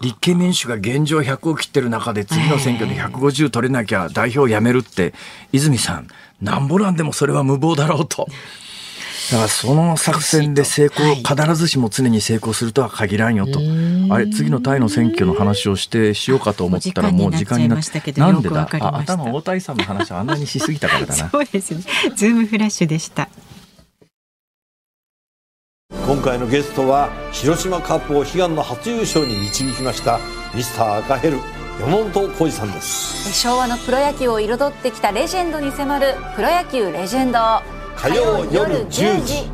[0.00, 5.14] 立憲民主が現状100を切ってる中で次の選挙で150取れなきゃ代表を辞めるって、
[5.52, 6.08] 泉さん、
[6.42, 8.28] なんぼなんでもそれは無謀だろうと。
[9.30, 13.58] だからその作戦で成功、必ずしも常に成功するとは限らんよと。
[14.12, 18.68] あれ、次のタイの選挙の話をしてしようかと思ったらもう時間になって、なんでだ？
[18.80, 21.28] あ頭大谷さんの話あんなにしすぎたからだな。
[21.30, 21.82] そうですね。
[22.14, 23.28] ズームフラッシュでした。
[26.06, 30.20] 今回のゲストは広島カープを悲願の初優勝に導きました
[30.54, 31.38] ミスター赤ヘル
[31.80, 37.38] 山本浩二さんです昭和のプロ野球を彩ってきたレジェンドに迫る「プロ野球レジェンド」
[37.96, 39.48] 火曜夜10時。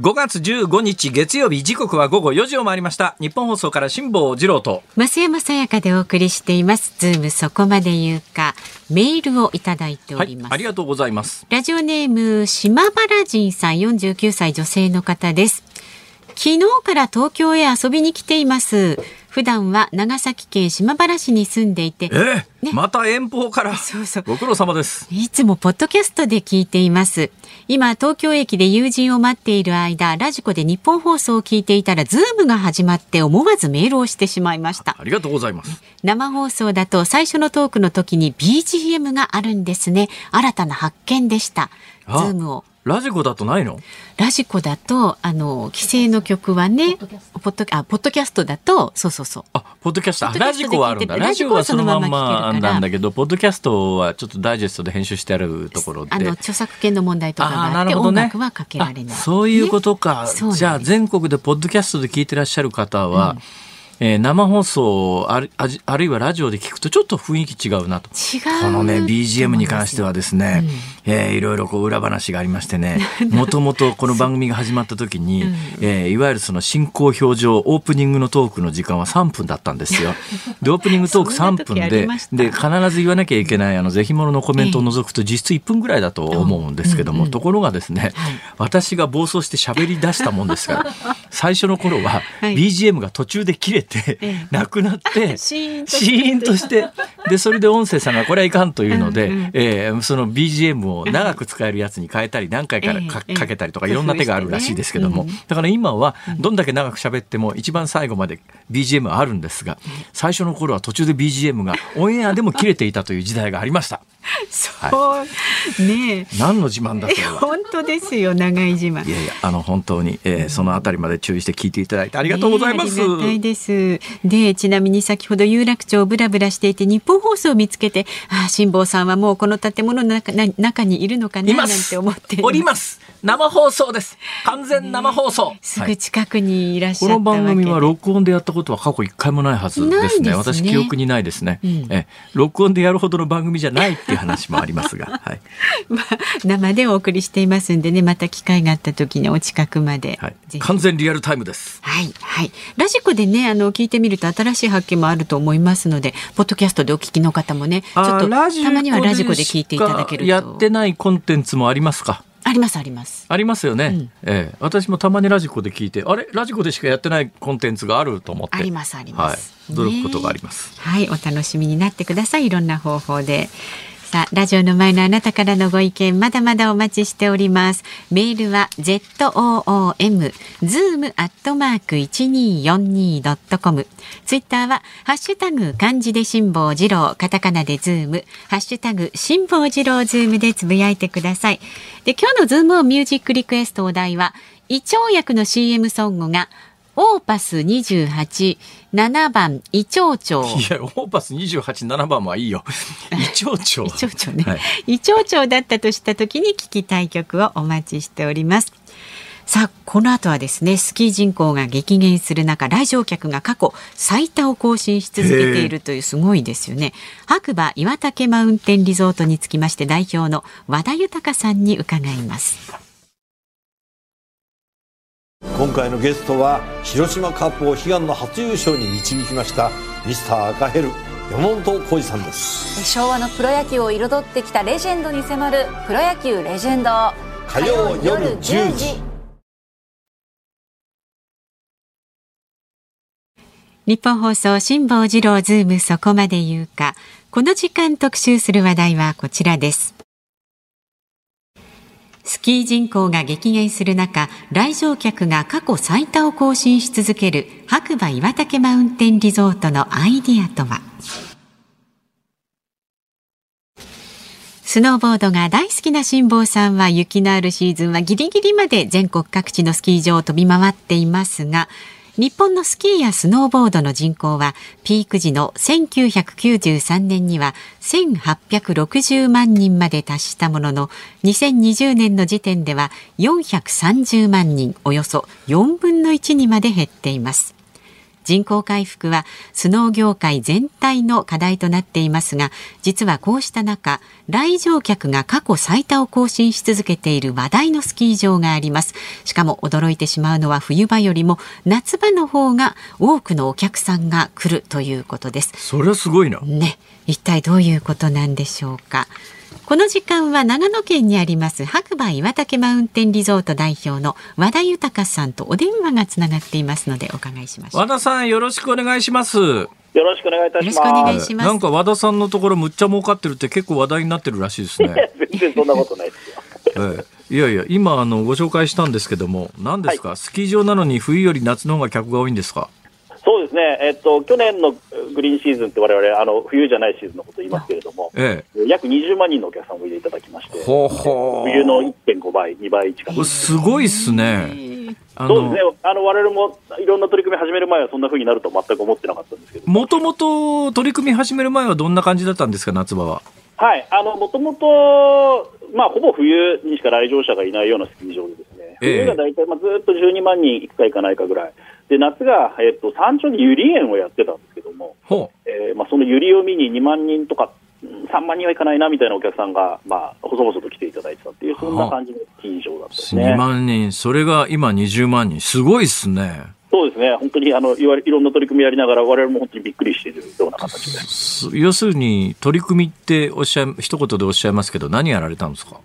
[0.00, 3.16] 5月15日月曜日時刻は午後4時を回りました。
[3.20, 4.82] ニッポン放送から辛坊治郎と。
[4.96, 6.94] 増山さやかでお送りしています。
[6.98, 8.54] ズームそこまで言うか。
[8.90, 11.46] メールをいただいております、はい、ありがとうございます。
[11.50, 15.64] ラジオネーム島原人さん49歳女性の方です
[16.38, 18.96] 昨日から東京へ遊びに来ています。
[19.28, 24.22] 普段は長崎県島原市に住んでいて、えね、また遠方からそうそう。
[24.24, 25.08] ご苦労様です。
[25.10, 27.32] いつもポッドキャストで聞いています。
[27.66, 34.94] 今東京駅で友人を待っている間ラジコでニッポン放送を聞いていたらズームが始まって思わずメールをしてしまいました。
[34.96, 35.82] ありがとうございます。
[36.04, 40.08] 生放送だと最初のトークの時に BGM があるんですね。
[40.30, 41.68] 新たな発見でした。
[42.06, 43.78] ズームをラジコだとないの？
[44.16, 49.44] ラジコだとあの既成の曲はねポッドあポッドキャストだとそうそうそう。
[49.52, 50.38] あポッドキャスト。
[50.38, 51.16] ラジコはあるんだ。
[51.16, 56.12] ラジコはそのまんまなんだけどポッドキャストはちょっとダイジェストで編集してあるところで。
[56.12, 63.38] あの著作権の問題とかがあって、ね、音楽はかけられない、そういうことか、ね、じゃあ全国でポッドキャストで聞いてらっしゃる方は、うん
[64.00, 68.10] えー、生放送あるあるいはラジオで聞くとちょっと雰囲気違うなと。
[68.10, 70.62] このね BGM に関してはですね、
[71.06, 80.14] うん、えー、いろいろこう裏話がありましてねもともとこの番組が始まった時に、うん、えー、いわゆるその進行表情オープニングのトークの時間は3分だったんですよ。
[80.62, 87.24] でオープニングトーク3分でで必ず言わなきゃいけないあのぜひもののコメントを除くと実質1分ぐらいだと思うんですけども、うん。
[87.26, 88.12] うん、ところがですね、はい、
[88.58, 90.86] 私が暴走して喋り出したもんですから
[91.30, 93.87] 最初の頃は BGM が途中で切れて、
[94.50, 96.86] なくなって シーンとして。
[97.28, 109.78] でそれで音声さんがこれはいかんというので、うえその BGM を長く使えるやつに変えたり何回からか,、けたりとかいろんな手があるらしいですけども、だから今はどんだけ長く喋っても一番最後まで BGM あるんですが
[110.12, 114.00] 最初の頃は途中で BGM がオンエアでも切れていたという時代がありました。
[114.50, 115.24] そう、は
[115.78, 119.08] い、ね何の自慢だと本当ですよ長い自慢。
[119.08, 123.72] いやいやあの本当に、えー、そのあたりまで注意して聞いていただいてありがとうございます、えー、ありがたいです
[124.24, 132.42] でちなみに先ほど有楽町をぶらぶらしていて日本放送を見つけてあ辛坊さんはもうこの建物の中中にいるのかななんて思って。
[132.42, 133.00] おります。
[133.22, 134.16] 生放送です。
[134.44, 145.40] 完全生放送、すぐ近くにいらっしゃったこの番組は録音でやったことは過去一回もないはずですね、ね、私記憶にないですね、うん、え録音でやるほどの番組じゃないっていう話もありますが、 はい。
[145.88, 146.04] まあ、
[146.44, 151.80] 生でお送りしていますんでねまた機会があった時にお近くまで、はい、完全リアルタイムです。
[151.82, 152.52] はいはい。
[152.76, 162.24] ラジコでねあの聞いてみると新しい発見もあると思いますのでポッドキャストでお聞きの方もねちょっとたまにはラジコで聞いていただけるとやってないコンテンツもありますか？
[162.44, 163.26] ありますあります。
[163.28, 166.28] ありますよね、うん、ええ私もたまにラジコで聞いて、あれ？
[166.32, 168.56] ラジコでしかやってないコンテンツがあると思って。
[168.56, 169.52] ありますあります。
[169.70, 172.46] はい、驚くことがあります、はい、お楽しみになってください。
[172.46, 173.50] いろんな方法で。
[174.10, 177.84] さあ、ラジオの前のあなたからのご意見、まだまだお待ちしております。
[178.10, 183.86] メールは、zoom、zoom アットマーク 1242.com。
[184.24, 191.60] ツイッターは、ハッシュタグ、漢字で辛坊治郎、カタカナでズーム、ハッシュタグ、辛坊治郎ズームでつぶやいてください。
[192.06, 194.34] で、今日のズームをミュージックリクエストお題は、
[194.70, 196.48] 胃腸薬の CM ソングが、
[197.00, 198.58] オーパス28、
[198.92, 200.34] 7番、イ長調。
[200.34, 202.64] いや、オーパス28、7番はいいよ。
[203.12, 203.82] 胃腸腸。
[203.82, 204.60] 胃腸腸ね、はい。
[204.88, 208.72] 胃腸腸だったとした時に聞きたい曲をお待ちしております。
[209.46, 216.92] さあ、この後はですね、スキー人口が激減する中、来場客が過去最多を更新し続けているというすごいですよね。
[217.26, 222.87] 白馬岩岳マウンテンリゾートにつきまして代表の和田豊さんに伺います。
[225.58, 229.72] 今回のゲストは広島カップを悲願の初優勝に導きました
[230.06, 230.90] ミスター赤ヘル
[231.32, 232.84] 山本浩二さんです。
[232.84, 236.90] 昭和のプロ野球を彩ってきたレジェンドに迫る「プロ野球レジェンド」
[237.48, 239.00] 火曜夜10時。
[243.86, 246.94] ニッポン放送辛坊治郎ズームそこまで言うか。
[247.32, 249.97] この時間特集する話題はこちらです
[252.28, 260.82] スキー人口が激減する中、来場客が過去最多を更新し続ける白馬岩岳マウンテンリゾートのアイディアとは？
[264.62, 271.70] スノーボードが大好きな辛坊さんは雪のあるシーズンはギリギリまで全国各地のスキー場を飛び回っていますが
[272.18, 280.90] 日本のスキーやスノーボードの人口はピーク時の1993年には1860万人まで達したものの
[281.22, 287.57] 2020年の時点では430万人およそ4分の1にまで減っています。
[288.28, 292.50] 人口回復はスノー業界全体の課題となっていますが
[292.82, 298.92] 実はこうした中来場客が過去最多を更新し続けている話題のスキー場があります。
[299.24, 305.54] しかも驚いてしまうのは冬場よりも夏場の方が多くのお客さんが来るということです。
[305.56, 306.40] それはすごいな。
[306.40, 309.08] ね一体どういうことなんでしょうか
[309.68, 320.76] この時間は長野県にあります白馬岩岳マウンテンリゾート代表の和田豊さんとお電話がつながっていますのでお伺いしまし和田さんよろしくお願いしますよろしくお願いいたします。
[320.78, 321.46] よろしくお願いします。
[321.46, 325.10] なんか和田さんのところむっちゃ儲かってるって結構話題になってるらしいですね。
[325.32, 326.84] 全然そんなことないですよ。
[326.94, 332.68] ええ、いやいや今あのご紹介したんですけども何ですか、はい、スキー場なのに冬より夏の方が客が多いんですか？
[333.28, 334.72] そうですね、えっと、去年の
[335.14, 343.22] グリーンシーズンってわれわれあの冬じゃないシーズンのこと言いますけれども、ええ、約20万人のお客さんを入れいただきまして、ほうほう冬の1.5倍、2倍近く。
[343.26, 344.96] すごいっすね。
[345.18, 353.20] そうですね、あの我々もいろんな取り組み始める前はそんなふうになると全く思ってなかったんですけどもともと取り組み始める前はどんな感じだったんですか、夏場は？
[353.58, 361.52] はい、あのもともと、まあ、ほぼ冬にしか来場者がいないようなスキー場でですね、冬が大体、まあ、ずっと12万人いくかいかないかぐらい。
[361.88, 364.96] で夏が、えっと、山頂にゆり園をやってたんですけども、
[365.46, 367.50] えーまあ、そのゆりを見に2万人とか
[367.82, 373.32] 3万人はいかないなみたいなお客さんが、まあ、細々と来ていただいてたっていう、そんな感じの印象だったですね。
[373.34, 376.42] 2万人、それが今20万人、すごいっすね。
[376.70, 381.48] そうですね、本当にあのいわいろんな取り組みやりながら、われわれも本当にびっくりしているような形です。
[381.56, 385.80] 要するに、取り組みっておっしゃい、一言でおっしゃいますけど、何やられたんですか？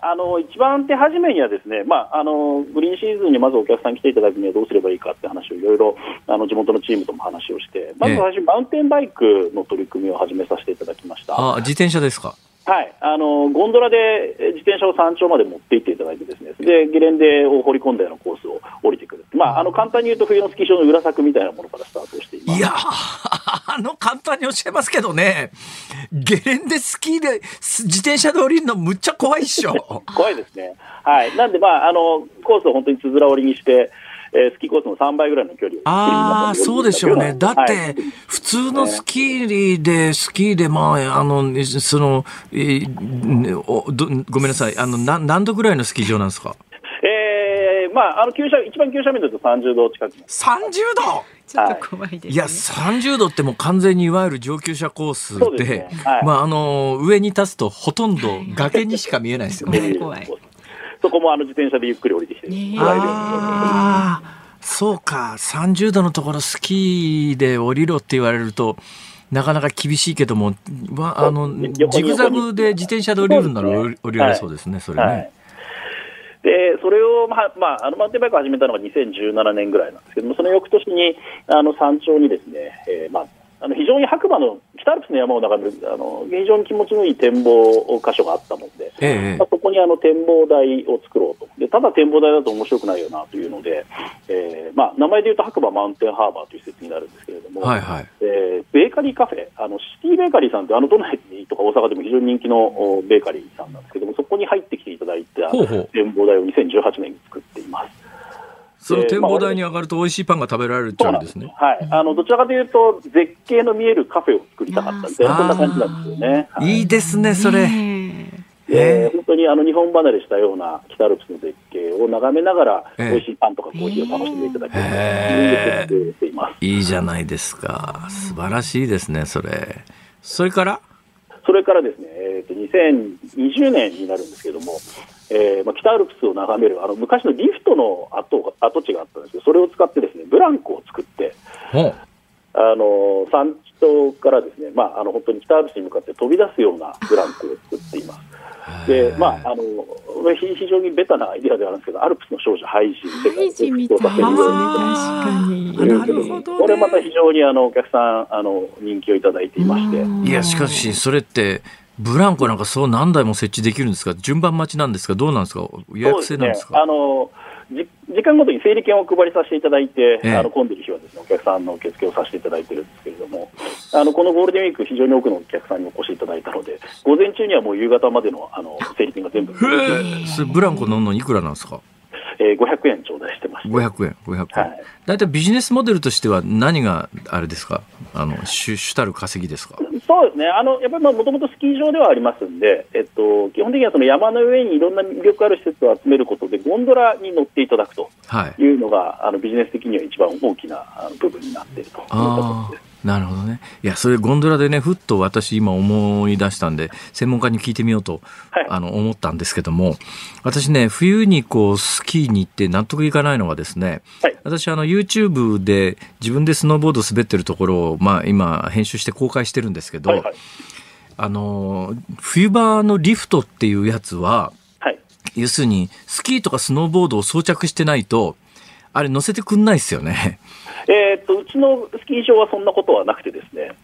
[0.00, 11.34] はい、あの一番手始めにはですね、まあ、あのグリーンシーズンにまずお客さん来ていただくにはどうすればいいかって話をいろいろあの地元のチームとも話をして、まず最初、マウンテンバイクの取り組みを始めさせていただきました。
[11.38, 12.34] あ自転車ですか？
[12.66, 16.52] はい、あのゴンドラで自転車を山頂まで持って行っていただいて、ですね。
[16.58, 22.58] でゲレンデを掘り込んだようなコースを降りてくる、まあ、あの簡単に言うと、冬のスキー場の裏作みたいなものからスタートしています。
[22.58, 25.52] いや あの簡単におっしゃいますけどね、
[26.12, 29.72] ゲレンデスキーで自転車で降りるの、むっちゃ怖いっしょ。
[30.16, 30.74] 怖いですね、
[31.04, 33.92] はい、なんで、まあ、あのコースを本当につづら折りにして、
[34.32, 37.34] えー、スキーコースの3倍ぐらいの距離をああ、そうでしょうね。
[37.36, 37.94] だって、
[38.26, 46.56] 普通のスキーで、スキーで、まあ、あの、その、えー、おどごめんなさい、あの、な何度ぐらいのスキー場なんですか？
[47.02, 50.12] えー、まあ、あの、急斜、一番急斜面だと30度近く。
[50.12, 50.60] 30
[50.96, 51.24] 度？
[51.46, 55.88] ちょっと怖いです、ね、いや、30度ってもう完全にいわゆる上級者コースで、でね。
[56.04, 59.94] はい、まあ、あの、上に立つとほとんど崖にしか見えないですよね。
[59.94, 60.28] 怖い。
[61.06, 62.94] そこもあの自転車でゆっくり降りてきてもらえ。
[62.96, 63.00] る。
[63.00, 64.36] ように。
[64.60, 68.76] そうか、30度のところスキーで降りろって言われると、
[69.30, 70.54] なかなか厳しいけども、
[70.98, 71.48] あの
[71.88, 75.06] ジグザグで自転車で降りるなら降りられそうですね、はい、それね。
[75.06, 75.30] はい。
[76.42, 81.16] でそれを、まあまあ、あのマウンテンバイクを始めたのが2017年ぐらいなんですけども、その翌年に
[81.46, 83.26] あの山頂にですね、えーまあ、
[83.60, 91.48] あの非常に白馬の北アルプスの山を眺めるあの非常に気持ちのいい展望箇所があったもんで、ええ、まあ、そこにあの展望台を作ろうと。
[91.58, 93.86] でただ展望台だと面白くないよなというので、
[94.28, 105.50] えーまあ、名前でいうと白馬マウンテンハーバーという施設になるんですけれども、はいはい、えー、ベーカリーカフェあのシティベーカリーさんってあの都内とか大阪でも非常に人気のベーカリーさんなんですけどもそこに入ってきていただいた
[105.92, 108.05] 展望台を2018年に作っています。
[108.86, 111.52] その展望台に上がると美味しいパンが食べられるってあるんですね。
[111.56, 116.48] はい、あのどちらかというと絶景の見えるカフェを作りたかったみたいなそんな感じなんですよね。
[116.52, 117.68] はい、いいですねそれ。
[118.68, 128.06] えー、本当にあの日本離れしたような北アルプスの絶景を眺めながら、美味しいパンとかコーヒーを楽しんでいただけるえー、いいじゃないですか。
[128.08, 129.84] 素晴らしいですね、それ。
[130.22, 130.80] それから？
[131.44, 134.72] それからですね、えーと、2020年になるんですけども、
[135.30, 141.34] えーまあ、北アルプスを眺めるあの昔のリフトの跡跡地があったんですけど、それを使ってですねブランコを作って、
[141.72, 148.20] あの山頂からですね、まあ、あの本当に北アルプスに向かって飛び出すようなブランコを作っています。
[148.88, 149.64] でまあ、あの
[150.34, 154.26] 非常にベタなアイディアではあるんですけど、アルプスの少女ハイジン、ハイジンみたいな、確か
[155.48, 155.76] に。
[155.76, 160.28] なるほど、これまた非常にあのお客さんあの人気をいただいていまして。
[160.28, 161.62] いやしかしそれって
[161.98, 166.68] ブランコなんかそう何台も設置できるんですか、順番待ちなんですか、どうなんですか、予約制なんですか？
[166.68, 167.30] すね、あの
[168.14, 173.50] 時間ごとに整理券を配りさせていただいて、ええ、あの混んでる日はですねお客さんの受付をさせていただいてるんですけれども、
[173.92, 179.52] あのこのゴールデンウィーク、非常に多くのお客さんにお越しいただいたので、午前中にはもう夕方までのあの整理券が全部。
[179.52, 181.80] ブランコ乗るのいくらなんですか？
[182.38, 183.66] えー、500円頂戴してます。
[183.68, 184.38] 500円、500円。
[184.38, 187.82] はい、大体ビジネスモデルとしては何があれですか？
[188.14, 189.78] あの主主たる稼ぎですか？
[190.06, 198.08] そうですね、あのやっぱりもともとスキー場ではありますんで、えっと、基本的にはその山の上にいろんな魅力ある施設を集めることで、ゴンドラに乗っていただくと
[198.58, 198.64] い。
[198.66, 200.84] うのが、はい、あのビジネス的には一番大きな
[201.18, 202.95] 部分になっているという形です。
[203.04, 203.60] なるほどね。
[203.82, 209.96] いや、それゴンドラでね、ふっと私今思い出したんで、専門家に聞いてみようと、はい、あの、思ったんですけども、
[210.42, 220.34] 私ね、冬にこう、スキーに行って納得いかないのはですね、はい、私あの、YouTube で自分でスノーボード滑ってるところを、まあ今、編集して公開してるんですけど、はいはい
[221.18, 224.98] あの冬場のリフトっていうやつは、はい、
[225.34, 228.36] 要するにスキーとかスノーボードを装着してないと
[228.92, 230.38] あれ乗せてくんないですよね。
[230.88, 233.76] えっとうちのスキー場はそんなことはなくてですね。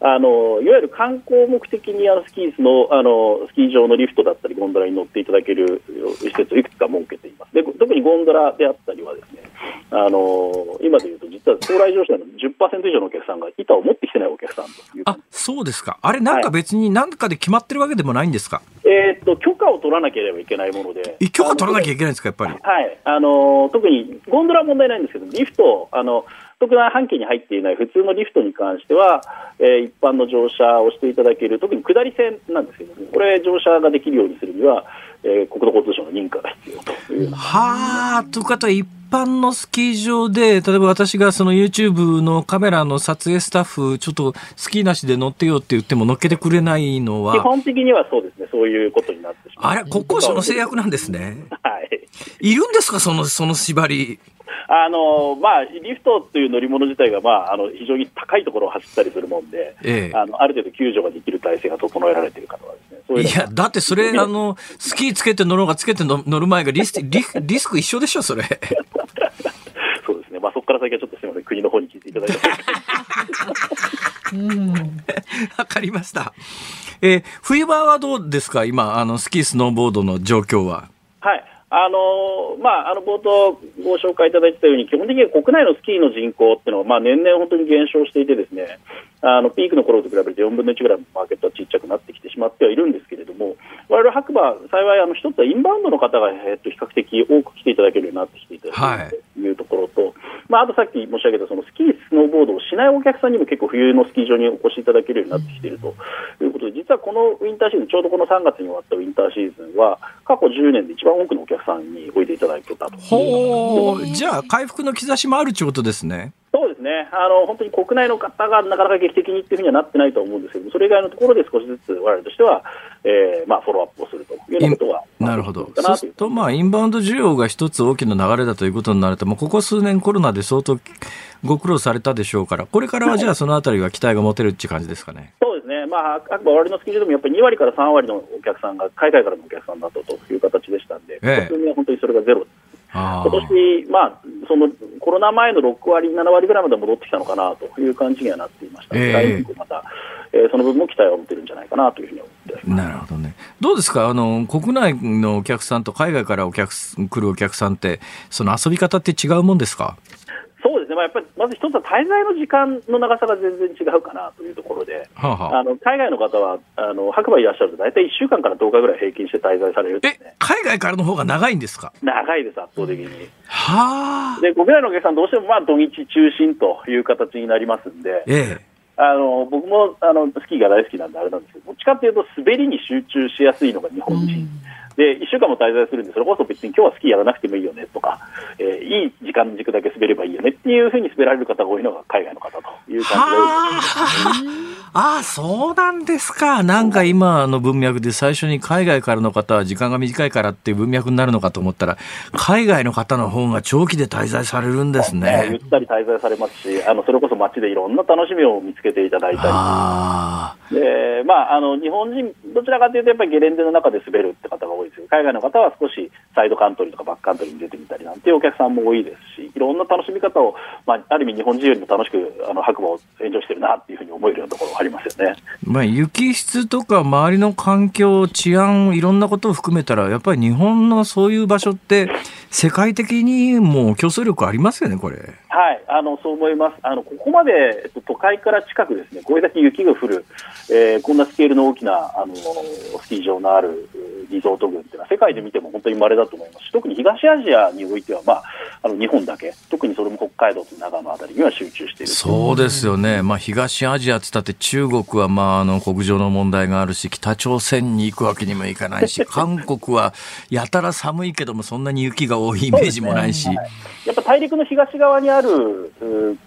[0.00, 5.82] あのいわゆる観光目的にあのスキースのあのスキー場のリフトだったりゴンドラに乗っていただける
[6.20, 7.54] 施設をいくつか設けています。
[7.54, 9.42] で特にゴンドラであったりはですね
[9.90, 15.02] あの今でいうと実は高来乗車の10%以上のお客さんが板を持ってきてないお客さんという。
[15.06, 15.98] あそうですか。
[16.02, 21.16] あれなんか別に何かで決まってるわけでもないんですか、はい、えー、っと許可を取らなければいけないもので。
[21.32, 22.52] 許可取らなきゃいけないんですかやっぱり？
[22.52, 22.98] はい。
[23.04, 26.26] あの特にゴンドラは問題ないんですけどリフトあの
[26.58, 29.20] 特段半径に入っていない普通のリフトに関しては、
[29.58, 34.84] えー、一般の乗車をしていただける、特に下り線なんですけども、これ、乗車ができるようにするには、
[35.22, 37.30] えー、国土交通省の認可が必要という。
[37.32, 47.34] はあ、という方は、一般のスキー場で、例えば私がその YouTube のカメラの撮影スタッフ、ちょっとスキーなしで乗ってよって言っても乗っけてくれないのは。
[47.34, 49.72] 基本的にはそうですね、そういうことになってしまう。
[49.72, 51.46] あれ、国交省の制約なんですね。
[51.62, 52.06] はい。
[52.40, 54.18] いるんですか、その、その縛り。
[54.68, 68.42] あのまあ、リフトという乗り物自体が、まあ、あの非常に高いところを走ったりするもんで、ええ、あのある程度救助ができる体制が整えられている方はですね、いや、だってそれ、 あのスキーつけて乗ろうがつけて乗る前がリスリリスク一緒でしょ、それ。
[70.06, 72.36] そうですね、まあ、そこから先はちょっとすみません、国の方に聞いていただいて。
[75.56, 76.32] わかりました。
[77.00, 80.88] えー、冬場はどうですか、今、あのスキー、スノーボードの状況は。
[81.20, 88.78] はいあのまあ、あの冒頭ご紹介いただいたように、基本的には国内のスキーの人口っていうのは、まあ、年々本当に減少していて、ですね
[89.26, 93.56] あのピークの頃と比べて4分の1ぐらいマーケットはちっちゃくなってきてしまってはいるんですけれども、
[93.88, 100.14] 我々白馬、幸いあの一つはインバウンドの方が、えっと、比較的多く来ていただけるようになってきていただくというところと、はい、
[100.48, 105.94] まあ、あとさっき申し上げたそのスキー、スノーボードをしないお客さんにも結構冬のスキー場にお越しいただけるようになってきていると
[106.42, 112.96] いうことで、実はこのウィンターシーズン、ちょうどこの3月に終わったウィンターシーズンは、過去10年で一番多くのお客さんにおいでいただけたと。
[112.98, 116.32] ほじゃあ、回復の兆しもあるということですね。
[116.56, 117.06] そうですね。
[117.12, 122.64] あの、本当に国内の方がなかなか劇的にっていうふうにはなってないと思うんですけど、それ以外のところで少しずつ、我々としては、
[123.04, 130.78] えーまあ、フォローアップをするということは、なるほど、そうすると、まあ、インバウンド需要が一つ大きな流れだということになると、もうここ数年、コロナで相当
[131.44, 135.34] ご苦労されたでしょうから、これからはじゃあ、そのあたりは期待が持てるっていう感じですかね？
[135.42, 142.46] そうですね、まあ、あくま我々のスキー場でもやっぱり2割から3割のお客さんが海外からのお客さんだったという形でしたんで、ええ、本当にそれがゼロ
[142.96, 144.68] 今年、まあ、その
[145.00, 148.96] コロナ前の6割、7割ぐらいまで戻ってきたのかなという感じにはなっていました。
[148.96, 149.84] えー、また、
[150.32, 153.34] えー、その分も期待を持てるんじゃないかなというふうに思ってなるほどね。
[153.60, 154.08] どうですか？
[154.08, 159.96] あの、国内のお客さんと海外からお客来るお客さんって、その遊び方って違うもんですか？
[160.66, 171.92] そうですね、まあ、やっぱりまず一つは滞在の時間の長さが全然違うかなというところで、はあはあ、あの海外の方はあの白馬いらっしゃると、大体1週間から10日ぐらい平均して滞在される、ね、え海外からの方が長いんですか？
[172.02, 173.06] 長いです、圧倒的に。
[173.46, 178.24] はあ、で国内のお客さん、どうしてもまあ土日中心という形になりますんで。
[178.26, 178.76] ええ。
[178.98, 184.48] あの僕もあのスキーが大好きなんであれなんですけど、どっちかっていうと滑りに集中しやすいのが日本人、うん、
[184.96, 188.18] で1週間も滞在するんで、それこそ別に今日はスキーやらなくてもいいよねとか、
[188.58, 193.18] えー、いい時間軸だけ滑ればいいよねっていうふうに滑られる方が多いのが海外の方という感
[194.36, 194.76] じで。
[194.94, 196.62] ああ、そうなんですか。
[196.62, 201.98] なんか今の文脈で最初に海外からの方は時間が短いからっていう文脈になるのかと思ったら、
[202.32, 205.48] 海外の方の方が長期で滞在されるんですね。
[205.50, 209.42] ゆったり滞在されますし、あのそれこそ街でいろんな楽しみを見つけていただいた
[210.70, 210.80] り。
[210.80, 215.06] で、まあ、あの日本人、どちらかというとやっぱりゲレンデの中で滑るって方が多いですよ。
[215.10, 220.54] 海外の方は少しサイドカントリーとかバックカントリーに出てみたりなんていうお客さんも多いですし、いろんな楽しみ方を、
[220.86, 225.36] まあ、ある意味日本人よりも楽しくあの白馬をエンジョイしてるなっていうふうに思えるようなところがありますよね。
[225.64, 232.10] まあ、雪質とか周りの環境、治安、いろんなことを含めたら、やっぱり日本のそういう場所って、
[232.50, 235.16] 世界的にも競争力ありますよね、これ。
[235.48, 236.76] はい、あのそう思います。
[236.82, 240.24] あのここまで、えっと、都会から近くですね、これだけ雪が降る、
[240.70, 243.88] えー、こんなスケールの大きなあのスキー場のある
[244.30, 248.44] リゾート群っていうのは世界で見ても本当に稀だと思いますし、特に東アジアにおいては、まあ、
[248.82, 252.12] あの日本だけ、特にそれも北海道と長野あたりには集中している。
[252.12, 260.12] そうですよね、まあ、東アジアってったって、中国は、まあ、あの国情の問題があるし、北朝鮮に行くわけにもいかないし、 韓国は
[260.50, 263.48] やたら寒いけども、そんなに雪が多いイメージもないし。
[263.48, 263.56] ね。
[263.56, 263.68] はい、
[264.06, 265.90] やっぱ大陸の東側にある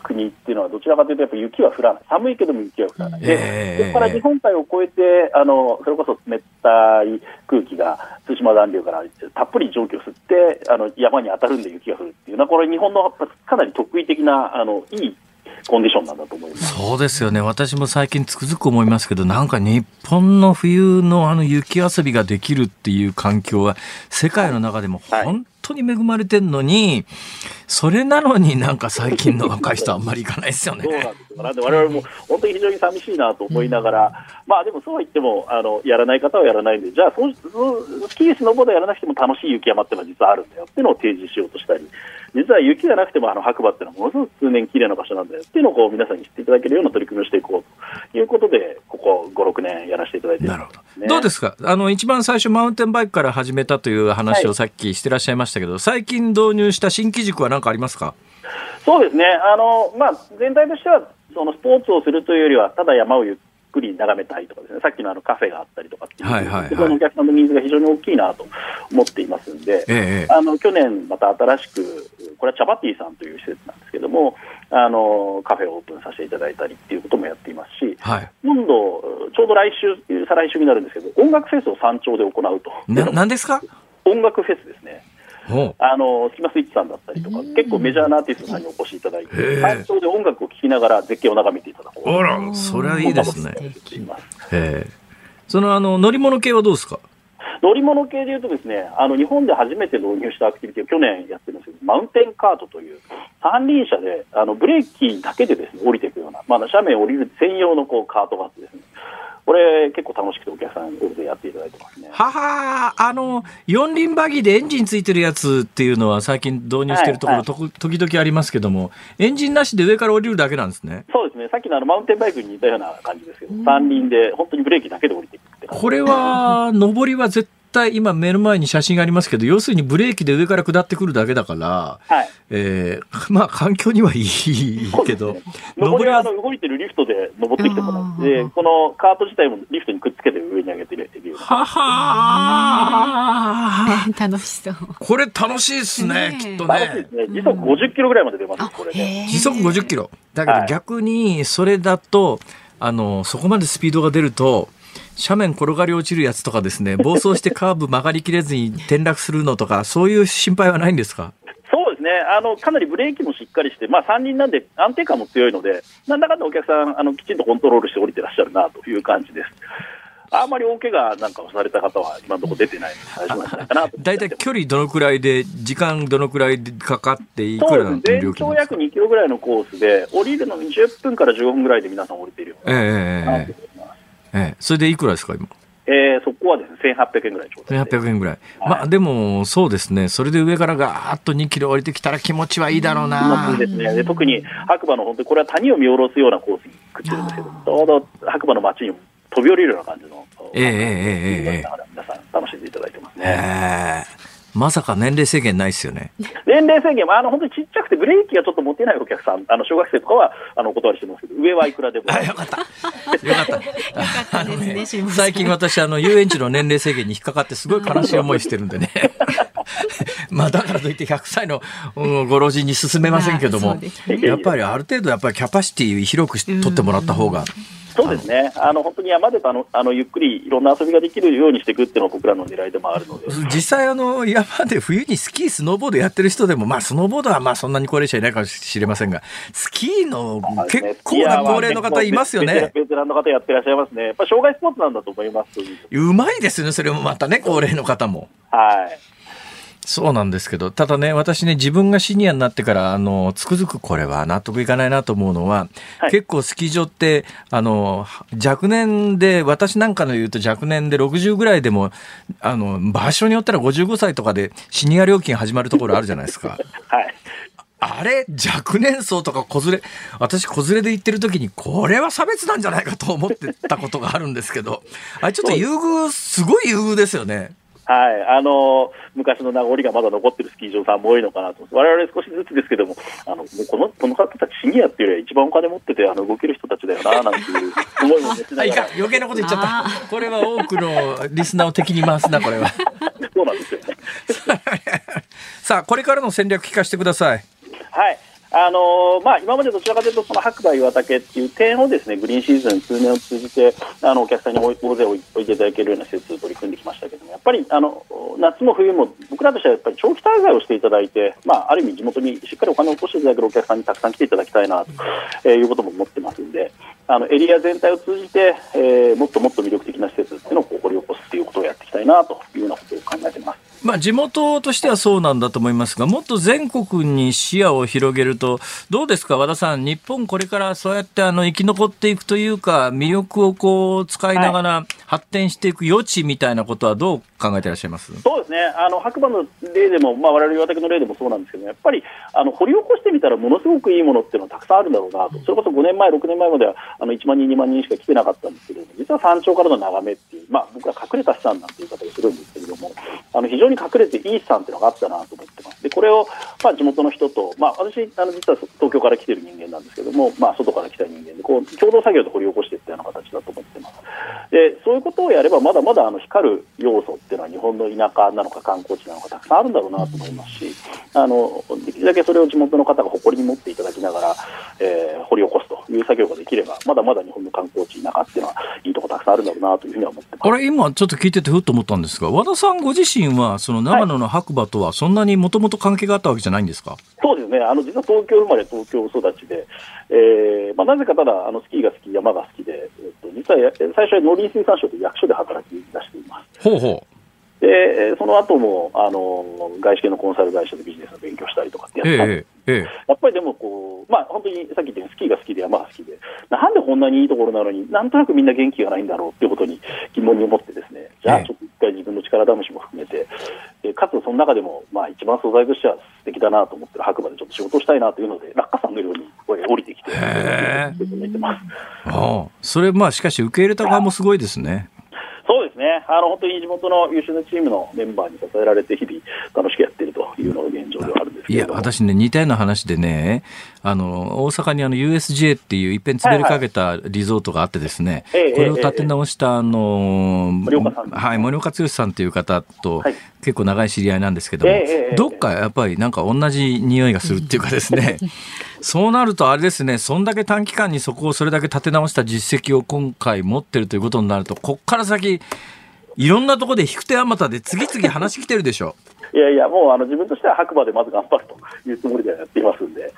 [0.04, 9.04] 国っていうのは、どちらかというと、やっぱ雪は降らない、寒いけども雪は降らない、で、えー、そこから日本海を越えて、あのそれこそ熱帯空気が対馬暖流から
[9.34, 13.14] たっぷり蒸気を吸ってあの山に当たるんで雪が降るっていうのはこれ日本の
[13.46, 15.18] かなり特異的なあのいい
[15.68, 16.76] コンディションなんだと思います。
[16.76, 17.42] そうですよね。
[17.42, 23.76] 私も最近つくづく思いますけど、なんか日本の冬のあの雪遊びができるっていう環境は、
[24.10, 27.06] 世界の中でも本当に恵まれてんのに、
[27.68, 30.84] それなのになんか最近の若い人はあんまり行かないですよね。
[30.84, 31.44] そうなんですよ。
[31.44, 34.14] なんで我々も本当に非常に寂しいなと思いながら、うん、
[34.48, 37.34] まあでもそうは言っても、あの、やらない方はやらないんで、じゃあそう、
[38.10, 41.88] スキー、スノーボードやらなくても楽しい雪山っていうのは実はあるんだよっていうのを提示しようとしたり、
[42.36, 45.42] 実は雪がなくてもあの白馬っていうのはものすごく通年綺麗な場所なんだよ。
[45.42, 51.08] っていうのをこう皆さんに知っていただけるような取り組みをしていこうということで、ここ5、6年やらせていただいてなるほど。
[51.08, 51.56] どうですか？
[51.64, 58.14] あの、一番最初マウンテンバイクから始めたという話をさっきしてらっしゃいましたけど、はい、最近導入した新機軸は何かありますか？
[58.86, 59.26] そうですね。
[59.26, 63.36] あの、まあ、全体としては、そのスポーツをするというよりは、ただ山をゆっ
[63.72, 68.48] くり眺めたいとかですね、さっきのあのカフェがあったりとかっていう、はいはいはい、のお客さんのニーズが非常に大きいなと
[68.92, 74.36] 思っていますんで、ええ、あの去年また新しく、これはチャバティさんという施設なんですけども、
[74.72, 79.02] あのカフェをオープンさせていただいたりっていうこともやっていますし、はい、今度、
[79.36, 82.72] ちょうど来週、再来週になるんですけど、音楽フェスを山頂で行うと。
[82.88, 83.62] ななんですか？
[84.06, 85.04] 音楽フェスですね。
[85.80, 92.10] あのスキマスイッチさんだったりとか、結構メジャーなアーティストさんにお越しいただいて、山頂で音楽を聴きながら絶景を眺めていただこう。
[92.10, 93.56] あら、それはいいですね。
[95.48, 97.00] そのあの乗り物系はどうですか？
[97.62, 103.00] 乗り物系でいうとですね、あの日本で初めて導入したアクティビティを去年やってるんですけど、マウンテンカートという
[103.42, 108.80] 三輪車であのブレーキだけでですね降りていくような、まあ、斜面を降りる専用のこうカートがあってですね、
[109.46, 112.10] これ、結構楽しくて、お客さん、大勢やっていただいてますね。
[112.12, 121.06] ははあの、四輪バギーでエンジンついてるやつっていうのは、最近導入してるところ、はいはい、時々ありますけども、エンジンなしで上から降りるだけなんですね。
[121.12, 135.42] そうですね、さっきのあのマウンテンバイクに似たような感じですけど、三輪で、本当にブレーキだけで降りていくってこれは、上りは絶対今目の前に写真がありますけど、要するにブレーキで上から下ってくるだけだから、はい、えー、まあ環境にはいいけど、ね、
[135.78, 141.10] 上りはあの動いてるリフトで登ってきてもらって、このカート自体もリフトにくっつけて上に上げてる
[141.40, 143.06] はは
[144.20, 144.76] 楽しそう。
[145.00, 147.08] これ楽しいですね、きっとね。
[147.12, 147.28] ね。
[147.30, 149.28] 時速50キロぐらいまで出ます、これね。
[149.30, 150.12] 時速50キロ。
[150.34, 152.40] だけど逆にそれだと、
[152.80, 154.70] あの、そこまでスピードが出ると、
[155.22, 161.34] 斜面転がり落ちるやつとかですね、暴走してカーブ曲がりきれずに転落するのとか、そういう心配はないんですか？
[161.72, 162.10] そうですね。
[162.12, 169.50] あの、かなりブレーキもしっかりして、まあ、3人なんで安定感も強いので、なんだかんだお客さんあの、きちんとコントロールして降りてらっしゃるなという感じです。
[170.32, 183.69] あんまり大怪我なんかをされた方は今のところ出てない大丈夫なんじゃないかな大体距離どのくらいで、時間どのくらいでかかっていくらなんて全長約2キロぐらいのコースで、降りるのに10分から15分ぐらいで皆さん降りてるような、ええ
[184.34, 185.48] ええ、それでいくらですか、今？
[185.92, 188.38] えー、そこはですね、1800円ぐらいちょうだ1800円ぐらい。
[188.60, 193.56] はい、まあでも、そうですね、それで上からガーッと2キロ降りてきたら気持ちはいいだろうな。
[193.58, 193.96] ですね。
[193.96, 198.94] で特に白馬の本当にこれは谷を見下ろすようなコースにくってるんですけど、ちょうど白馬の街に
[199.32, 203.26] 飛び降りるような感じの、ええええええ皆さん楽しんでいただいてますね。
[203.26, 204.29] えー
[204.60, 206.12] まさか年齢制限ないですよね。
[206.46, 212.06] 年齢制限は、あの、本当にちっちゃくてブレーキがちょっと持てないお客さん、あの、小学生とかは、あの、お断りしてますけど、上はいくらでも。
[212.10, 212.58] あ、よかった。
[212.58, 212.66] よ
[213.36, 213.54] かった。
[213.54, 218.92] よかったですね、最近私、あの、遊園地の年齢制限に引っかかってすごい悲しい思いしてるんでね。
[220.30, 221.62] まあ、だからといって100歳の
[221.96, 227.46] ご老人に進めませんけども、やっぱりある程度やっぱりキャパシティ広く取ってもらった方が。
[227.96, 233.28] そうですね、あの本当に山であのあのゆっくりいろんな遊びができるようにしていくっていうのが僕らの狙いでもあるので。
[233.54, 239.22] 実際あの、山で冬にスキー、スノーボードやってる人でも、まあ、スノーボードはまあそんなに高齢者いないかもしれませんが、
[239.54, 242.72] スキーの結構な高齢の方いますよね。
[242.74, 245.60] ベテランの方やってらっしゃいますね、やっぱ障害スポーツなんだと思います。
[245.92, 248.30] うまいですね、それもまたね、高齢の方も。
[248.52, 249.19] はい
[249.90, 255.68] そうなんですけど、ただね、私ね、自分がシニアになってから、あの、つくづくこれは納得いかないなと思うのは、
[255.98, 258.06] はい、結構スキー場って、あの、
[258.46, 261.92] 若年で、私なんかの言うと若年で60ぐらいでも、
[262.40, 266.60] あの、場所によったら55歳とかでシニア料金始まるところあるじゃないですか。
[266.86, 267.16] はい。
[267.80, 268.28] あれ？
[268.56, 269.84] 若年層とか子連れ、
[270.20, 274.84] 私子連れで行ってる時に、これは差別なんじゃないかと思ってたことがあるんですけど、
[275.20, 277.58] あれちょっと優遇、すごい優遇ですよね。
[277.90, 287.74] はい、あの昔の名残がまだ残ってるスキー場さんも多いのかなと、われわれ少しずつですけども、あのこのこの方たち、シニアっていうよりは一番お金持っててあの動ける人たちだよななんていう
[288.04, 288.72] 思いもですね。
[288.96, 290.08] 余計なこと言っちゃった。
[290.08, 292.70] これは多くのリスナーを敵に回すな、これは。
[293.34, 293.98] そうなんですよね。
[295.64, 297.44] さあ、これからの戦略聞かせてください。
[297.90, 298.20] はい。
[298.52, 308.04] あのまあ、今までどちらかというと、その白馬岩岳っていう点をですね、グリーンシーズン通年を通じて、あの、お客さんに大勢置いていただけるような施設を取り組んできましたけども、やっぱり、あの、
[308.40, 314.84] 夏も冬も、僕らとしてはやっぱり長期滞在をしていただいて、まあ、ある意味地元にしっかりお金を落としていただけるお客さんにたくさん来ていただきたいな、
[315.44, 316.72] ということも思ってますんで、
[317.06, 323.69] あの、エリア全体を通じて、えー、もっともっと魅力的な施設っていうのを掘り起こすっていうことをやっていきたいな、というようなことを考えています。
[323.84, 328.60] まあ、地元としてはそうなんだと思いますが、もっと全国に視野を広げると、
[328.90, 338.20] どうですか、和田さん、日本、これからそうやってあの生き残っていくというか、魅力をこう使いながら発展していく余地みたいなことは、どう考えていらっしゃいます？
[338.22, 342.04] そうですね、あの白馬の例でも、まあ、われわれ岩手の例でもそうなんですけど、やっぱり
[342.34, 352.92] あの掘り起こしてみたら、ものすごくいいものっていうのはたくさんあるんだろうなと、それこそ5年前、6年前まではあの1万人、2万人しか来てなかったんですけど、実は山頂からの眺めっていう、まあ、僕は隠れた資産なんていう言い方をするんですけれども、
[353.34, 355.84] あの非常に隠れていい資産っていうのがあったなと思ってます。
[355.84, 356.28] でこれを、
[356.64, 363.96] まあ、地元の人と、まあ、私あの実は東京から来てる人間なんですけども、まあ、外から来た人間でこう共同作業で掘り起こしていったような形だと思ってます。
[364.52, 370.76] でそういうことをやればまだまだあの光る要素っていうのは日本の田舎なのか観光地なのかたくさんあるんだろうなと思いますし
[371.14, 374.36] あのできるだけそれを地元の方が誇りに持っていただきながら、
[374.80, 387.60] えー、掘り起こすという作業ができればまだまだ日本の観光地田舎っていうのはいいとこたくさんあるんだろうなというふうには思ってますあれ今ちょっと聞いててふっと思ったんですが和田さんご自身はその長野の白馬とはそんなにもともと関係があったわけじゃないんですか、そうですね。
[387.60, 389.68] あの実は東京生まれ東京育ちで、
[390.10, 396.64] えーまあ、なぜかただあのスキーが好き山が好きで、えっと、実は最初は農林水産省で役所で働き出しています。
[396.64, 397.20] ほうほう。
[397.60, 399.44] でその後もあの
[399.82, 402.78] 外資系のコンサル会社でビジネスの勉強したりとかってやったんです、ええ。
[402.80, 406.20] え、やっぱりでもこう、まあ、本当にさっき言ったようにスキーが好きで山が好きで。
[406.50, 409.80] なんでこんなにいいところなのになんとなくみんな元気がないんだろうっていうことに
[410.14, 413.28] 疑問に思ってですねじゃあちょっと一回自分の力試しも含めて
[413.84, 420.12] でかつその中でも、まあ、一番素材としては素敵だなと思ってる白馬でちょっと仕事したいなというので落下さんのように降りてきて
[422.62, 424.90] それまあしかし受け入れた側もすごいですね。
[425.50, 429.20] そうですね、あの本当に地元の優秀なチームのメンバーに支えられて、日々、
[429.56, 433.42] 楽しくやっているというのが現状ではあるんですいや、私ね、似たような話でね、
[433.82, 443.02] あの大阪にあの USJ っていう、いっぺん滑りかけたリゾートがあってですね、はいはい、これを立て直した、あの森岡さん、はい、森岡剛さんという方と、
[443.42, 444.74] 結構長い知り合いなんですけども、
[445.18, 448.18] どっかやっぱりなんか同じ匂いがするっていうかですね、
[448.82, 455.42] そうなるとあれですね、そんだけ短期間にそこをそれだけ立て直した実績を今回持ってるということになると、こっから先、
[456.20, 458.94] いろんなところで引く手あまたで次々話来てるでしょ。
[459.34, 463.14] いやいや、もうあの自分としては白馬でまず頑張るというつもりでやっていますんで、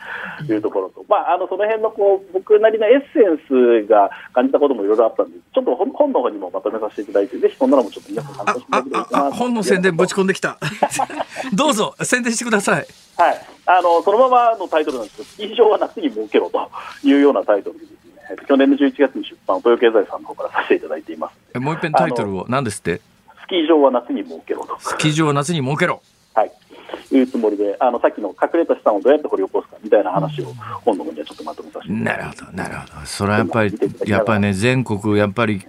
[0.46, 10.60] というところと、まあ、あのその辺のこう僕なりのエッセンスが感じたこともいろいろあったんで、ちょっと本の方にもまとめさせていただいて、ぜひそんなのもちょっと皆さん参考していただければ本の宣伝ぶち込んできた。
[11.56, 12.86] どうぞ、宣伝してください。
[13.18, 13.42] はい。
[13.66, 16.70] あの、そのままのタイトルなんですけど、スキー場は夏に設けろと
[17.04, 17.86] いうようなタイトルで
[18.22, 21.60] ですね、去年の11月に出版、東洋経済さんの方からさせていただいています。
[21.60, 23.02] もう一遍タイトルを、何ですって？
[23.44, 24.78] スキー場は夏に設けろと。
[24.80, 26.02] スキー場は夏に設けろ。
[26.34, 26.52] はい。
[27.12, 30.54] いうつもりで、あのさっきの隠れた資産をどうやって掘り起こすかみたいな話を、
[30.86, 33.06] 本の方にはちょっとまとめさせてなるほど、なるほど。
[33.06, 35.62] それはやっぱり、やっぱりね、全国、やっぱり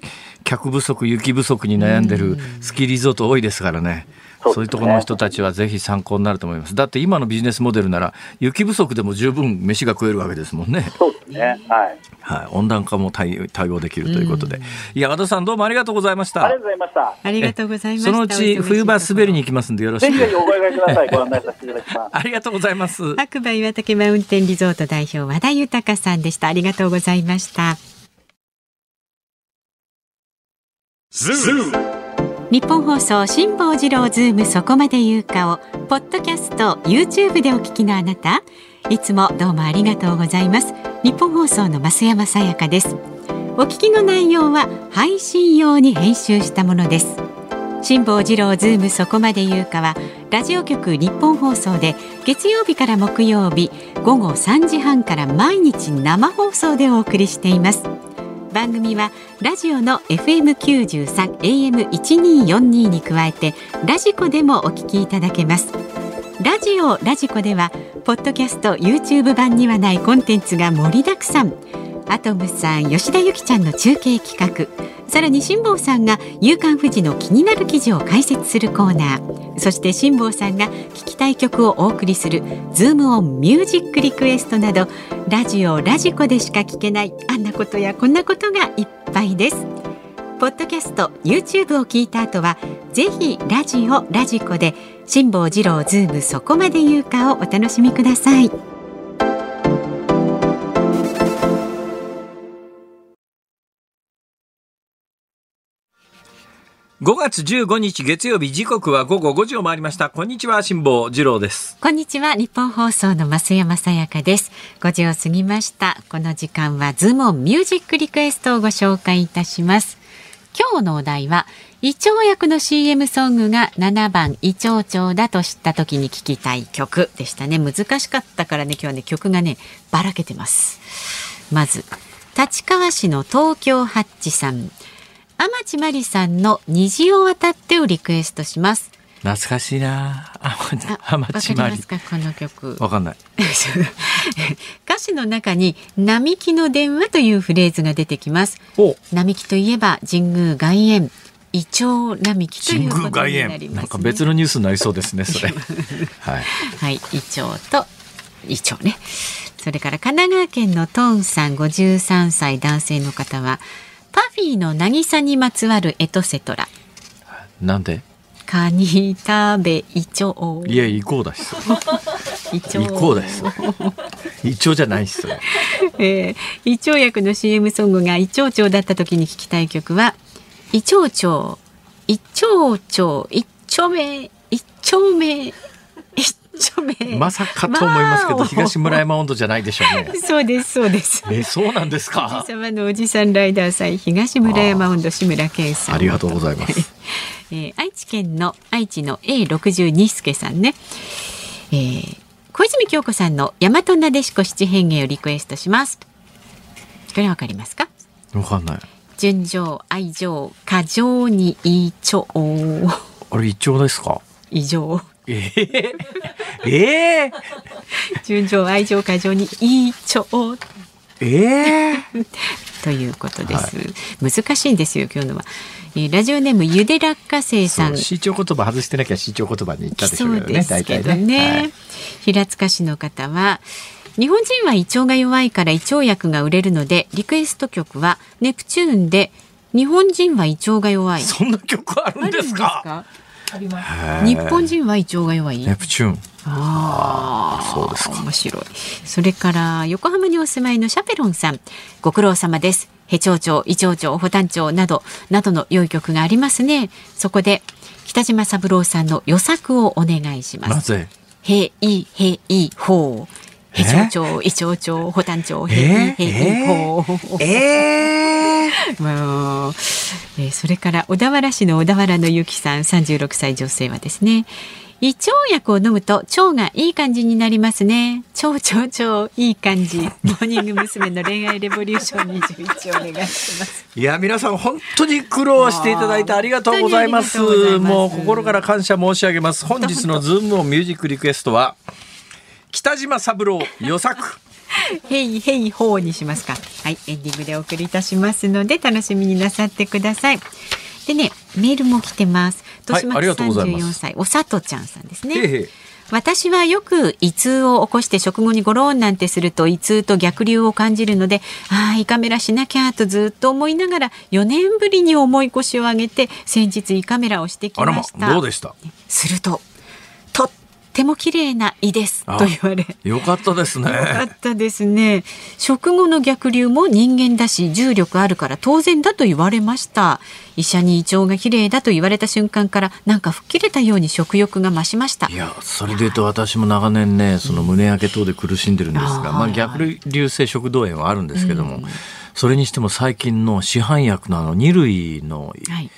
[0.45, 4.07] 客不足、雪不足に悩んでるスキーリゾート多いですからね。
[4.45, 6.75] そういうところの人たちはぜひ参考になると思います。
[6.75, 10.91] だって今のビジネスモデルなら雪不足でも十分飯が食えるわけですもんね。
[10.99, 11.61] そうですね。
[11.69, 11.99] はい。
[12.23, 14.61] はい、温暖化も対対応できるということで、
[14.95, 16.45] いや和田さんどうもありがとうございました。
[16.45, 17.17] ありがとうございました。
[17.23, 20.17] ありがとうございましそのうち冬場滑りに行きますんでよろしく。
[20.17, 21.09] ぜひお伺いください。
[21.09, 22.17] ご案内させていただきます。
[22.17, 23.17] ありがとうございます。
[23.17, 26.49] 白馬岩岳マウンテンリゾート代表和田豊さんでした。
[26.49, 27.77] ありがとうございました。
[31.11, 32.03] ズー
[32.51, 35.57] ニッポン放送辛坊治郎ズームそこまで言うかを
[35.89, 38.43] ポッドキャスト YouTube でお聞きのあなた
[38.91, 40.75] いつもどうもありがとうございます。
[41.03, 42.97] ニッポン放送の増山さやかです。
[43.57, 47.17] お聞きの内容は配信用に編集したものです。
[47.83, 49.97] 辛坊治郎ズームそこまで言うかは
[50.31, 53.71] ラジオ局ニッポン放送で月曜日から木曜日
[54.05, 57.85] 午後3時半から毎日生放送でお送りしています。
[58.53, 59.11] 番組は
[59.41, 63.55] ラジオの FM93 AM1242 に加えて
[63.87, 65.92] ラジコでもお聞きいただけます。
[66.45, 67.71] ラジオラジコでは
[68.05, 71.55] ポッドキャスト YouTube 版にはないコンテンツが盛りだくさん。
[72.09, 74.67] アトムさん吉田由紀ちゃんの中継企画。
[75.09, 79.59] さらに辛坊さんが「夕刊富士」の気になる記事を解説するコーナー。
[79.61, 82.43] そして辛坊さんが聞きたい曲をお送りする
[82.75, 84.89] 「ズームオンミュージックリクエストなど
[85.29, 89.72] ラジオラジコでしか聞けないあんなことやこんなことがいっぱいです。
[90.43, 92.59] ポッドキャスト YouTube を聞いた後は
[92.93, 94.75] ぜひラジオラジコで
[95.07, 98.51] 辛坊治郎ズームそこまで言うかをお楽しみください。
[107.03, 110.11] 5月15日月曜日時刻は午後5時を回りました。
[110.11, 111.79] こんにちは辛坊治郎です。
[111.81, 114.51] こんにちは日本放送の増山さやかです。
[114.81, 116.03] 5時を過ぎました。
[116.09, 120.02] この時間はズモンミュージックリクエストをご紹介いたします。
[120.59, 121.47] 今日のお題は
[121.81, 127.59] 胃腸薬の CM ソングが7番胃腸腸だと知った時に聴きたい曲でしたね。
[127.59, 129.57] 難しかったからね今日はね曲がね
[129.91, 130.81] ばらけてます。
[131.51, 131.85] まず
[132.39, 134.71] 立川市の東京ハッチさん。
[135.39, 138.92] 天地真理さんの虹を渡ってをリクエストします。
[139.23, 140.33] 懐かしいな
[140.69, 141.83] 天地真理。
[141.83, 142.77] この曲。
[142.81, 143.17] わかんない。
[144.85, 148.61] 歌詞の中に並木の電話というフレーズが出てきます。
[149.13, 151.11] 並木といえば神宮外苑。
[151.55, 155.25] イチョウ並木ということになります、ね、なんか別のニュースになりそうですね。
[155.25, 155.53] それ。
[156.21, 156.45] はい。
[156.81, 157.87] はい、イチョウと
[158.49, 158.97] イチョウね。
[159.63, 163.61] それから神奈川県のトンさん53歳男性の方は。
[164.13, 166.69] パフィーの渚にまつわるエトセトラ。
[167.61, 168.03] なんで？
[168.53, 170.69] カニ食べイチョウ。
[170.71, 171.41] いや、イコーだし。
[172.55, 172.85] イチョウ。
[172.85, 173.41] イコーだし。
[174.47, 175.27] イチョウじゃないっす。
[175.99, 180.15] えー、イチョウ薬の CM ソングがイチョウチョウだった時に聞きたい曲は。
[180.71, 181.59] イチョウチョウ。
[182.09, 183.27] イチョウチョウ。
[183.31, 184.31] 一丁目。
[184.51, 185.01] 一丁
[186.83, 187.17] 目。
[187.17, 190.13] まさかと思いますけど、 東村山温度じゃないでしょうね。
[190.23, 191.25] そうです、そうです。
[191.31, 192.43] え、そうなんですか？
[192.45, 195.95] おじ様のおじさんライダー祭、東村山温度志村けんさん。
[195.95, 196.93] ありがとうございます。
[197.55, 200.75] えー、愛知県の愛知の A 六十二助さんね。
[201.71, 202.17] えー、
[202.55, 205.99] 小泉京子さんの大和なでしこ七変化をリクエストします。
[207.15, 207.89] これわかりますか？
[208.33, 208.79] わかんない。
[209.19, 212.27] 純情、愛情、過剰に異常。
[213.31, 214.23] あれ異常ですか？
[214.51, 215.03] 異常。
[215.27, 217.33] えー、えー、
[218.25, 220.27] 純情愛情過剰にいいちょ
[221.21, 222.27] ええー、
[222.83, 223.83] ということです、は
[224.29, 225.45] い、難しいんですよ今日のは、
[225.95, 231.73] えー、ラジオネームゆで落花生さん市長言葉外してなきゃ市長言葉に言ったでしょうね大体ね、ねはい、
[232.23, 233.61] 平塚市の方は
[234.17, 239.33] 日本人は胃腸が弱いから胃腸薬が売れるのでリクエスト曲はネプチューンで
[239.75, 243.05] 日本人は胃腸が弱いそんな曲あるんですか？
[243.55, 243.83] ありま
[244.21, 244.27] す。
[244.27, 245.59] 日本人は胃腸が弱い？
[245.67, 246.19] ネプチューン。
[246.47, 248.21] ああ、そうですか。
[248.23, 248.63] 面白い。
[249.05, 251.61] それから横浜にお住まいのシャペロンさん、
[252.01, 252.89] ご苦労様です。
[253.13, 256.89] ヘチョウチョウ、イチョウチョウ、ホタンチョウなどなどの良い曲がありますね。
[257.15, 257.61] そこで
[258.07, 260.95] 北島三郎さんの予作をお願いします。
[267.39, 268.71] え？
[268.97, 269.75] ー、 もう、
[270.39, 274.47] えー、それから小田原市の小田原のゆきさん、36歳女性はですね。
[275.03, 278.23] 胃腸薬を飲むと腸がいい感じになりますね。
[278.41, 279.99] 腸腸腸いい感じ。
[279.99, 281.11] モーニング娘。
[281.11, 283.85] の恋愛レボリューション21お願いします。
[283.97, 287.41] いや皆さん本当に苦労していただいてありがとうございます。
[287.41, 289.67] もう心から感謝申し上げます。
[289.67, 291.75] 本日のズームのミュージックリクエストは
[292.71, 294.23] 北島三郎与作。
[295.09, 296.55] ヘイヘイホーにしますか。
[296.85, 300.39] はい、エンディングでお送りいたしますので楽しみになさってください。
[301.09, 302.62] でね、メールも来てます。
[302.87, 305.35] 豊島三十四歳、おさとちゃんさんですね。
[305.37, 305.69] へへ
[306.11, 318.75] 私はよく胃痛を起こして食後にゴロンなんてすると胃痛と逆流を感じるのでああ胃カメラしなきゃとずっと思いながら4年ぶりに重い腰を上げて先日胃カメラをしてきました、ま、どうでした？
[319.09, 319.63] すると
[320.93, 322.87] っても綺麗な胃ですと言われ。
[323.03, 323.91] よかったですね。
[323.91, 325.25] よかったですね。
[325.57, 330.21] 食後の逆流も人間だし重力あるから当然だと言われました。
[330.57, 335.29] 医者に胃腸が綺麗だと言われた瞬間からなんか吹っ切れたように食欲が増しました。
[335.29, 341.85] いやそれで言うと私も長年ねその胸焼け等で苦しんでるんですが、うん、まあ、逆流性食道炎はあるんですけども、うん、
[342.35, 345.91] それにしても最近の市販薬のあの2類の、はい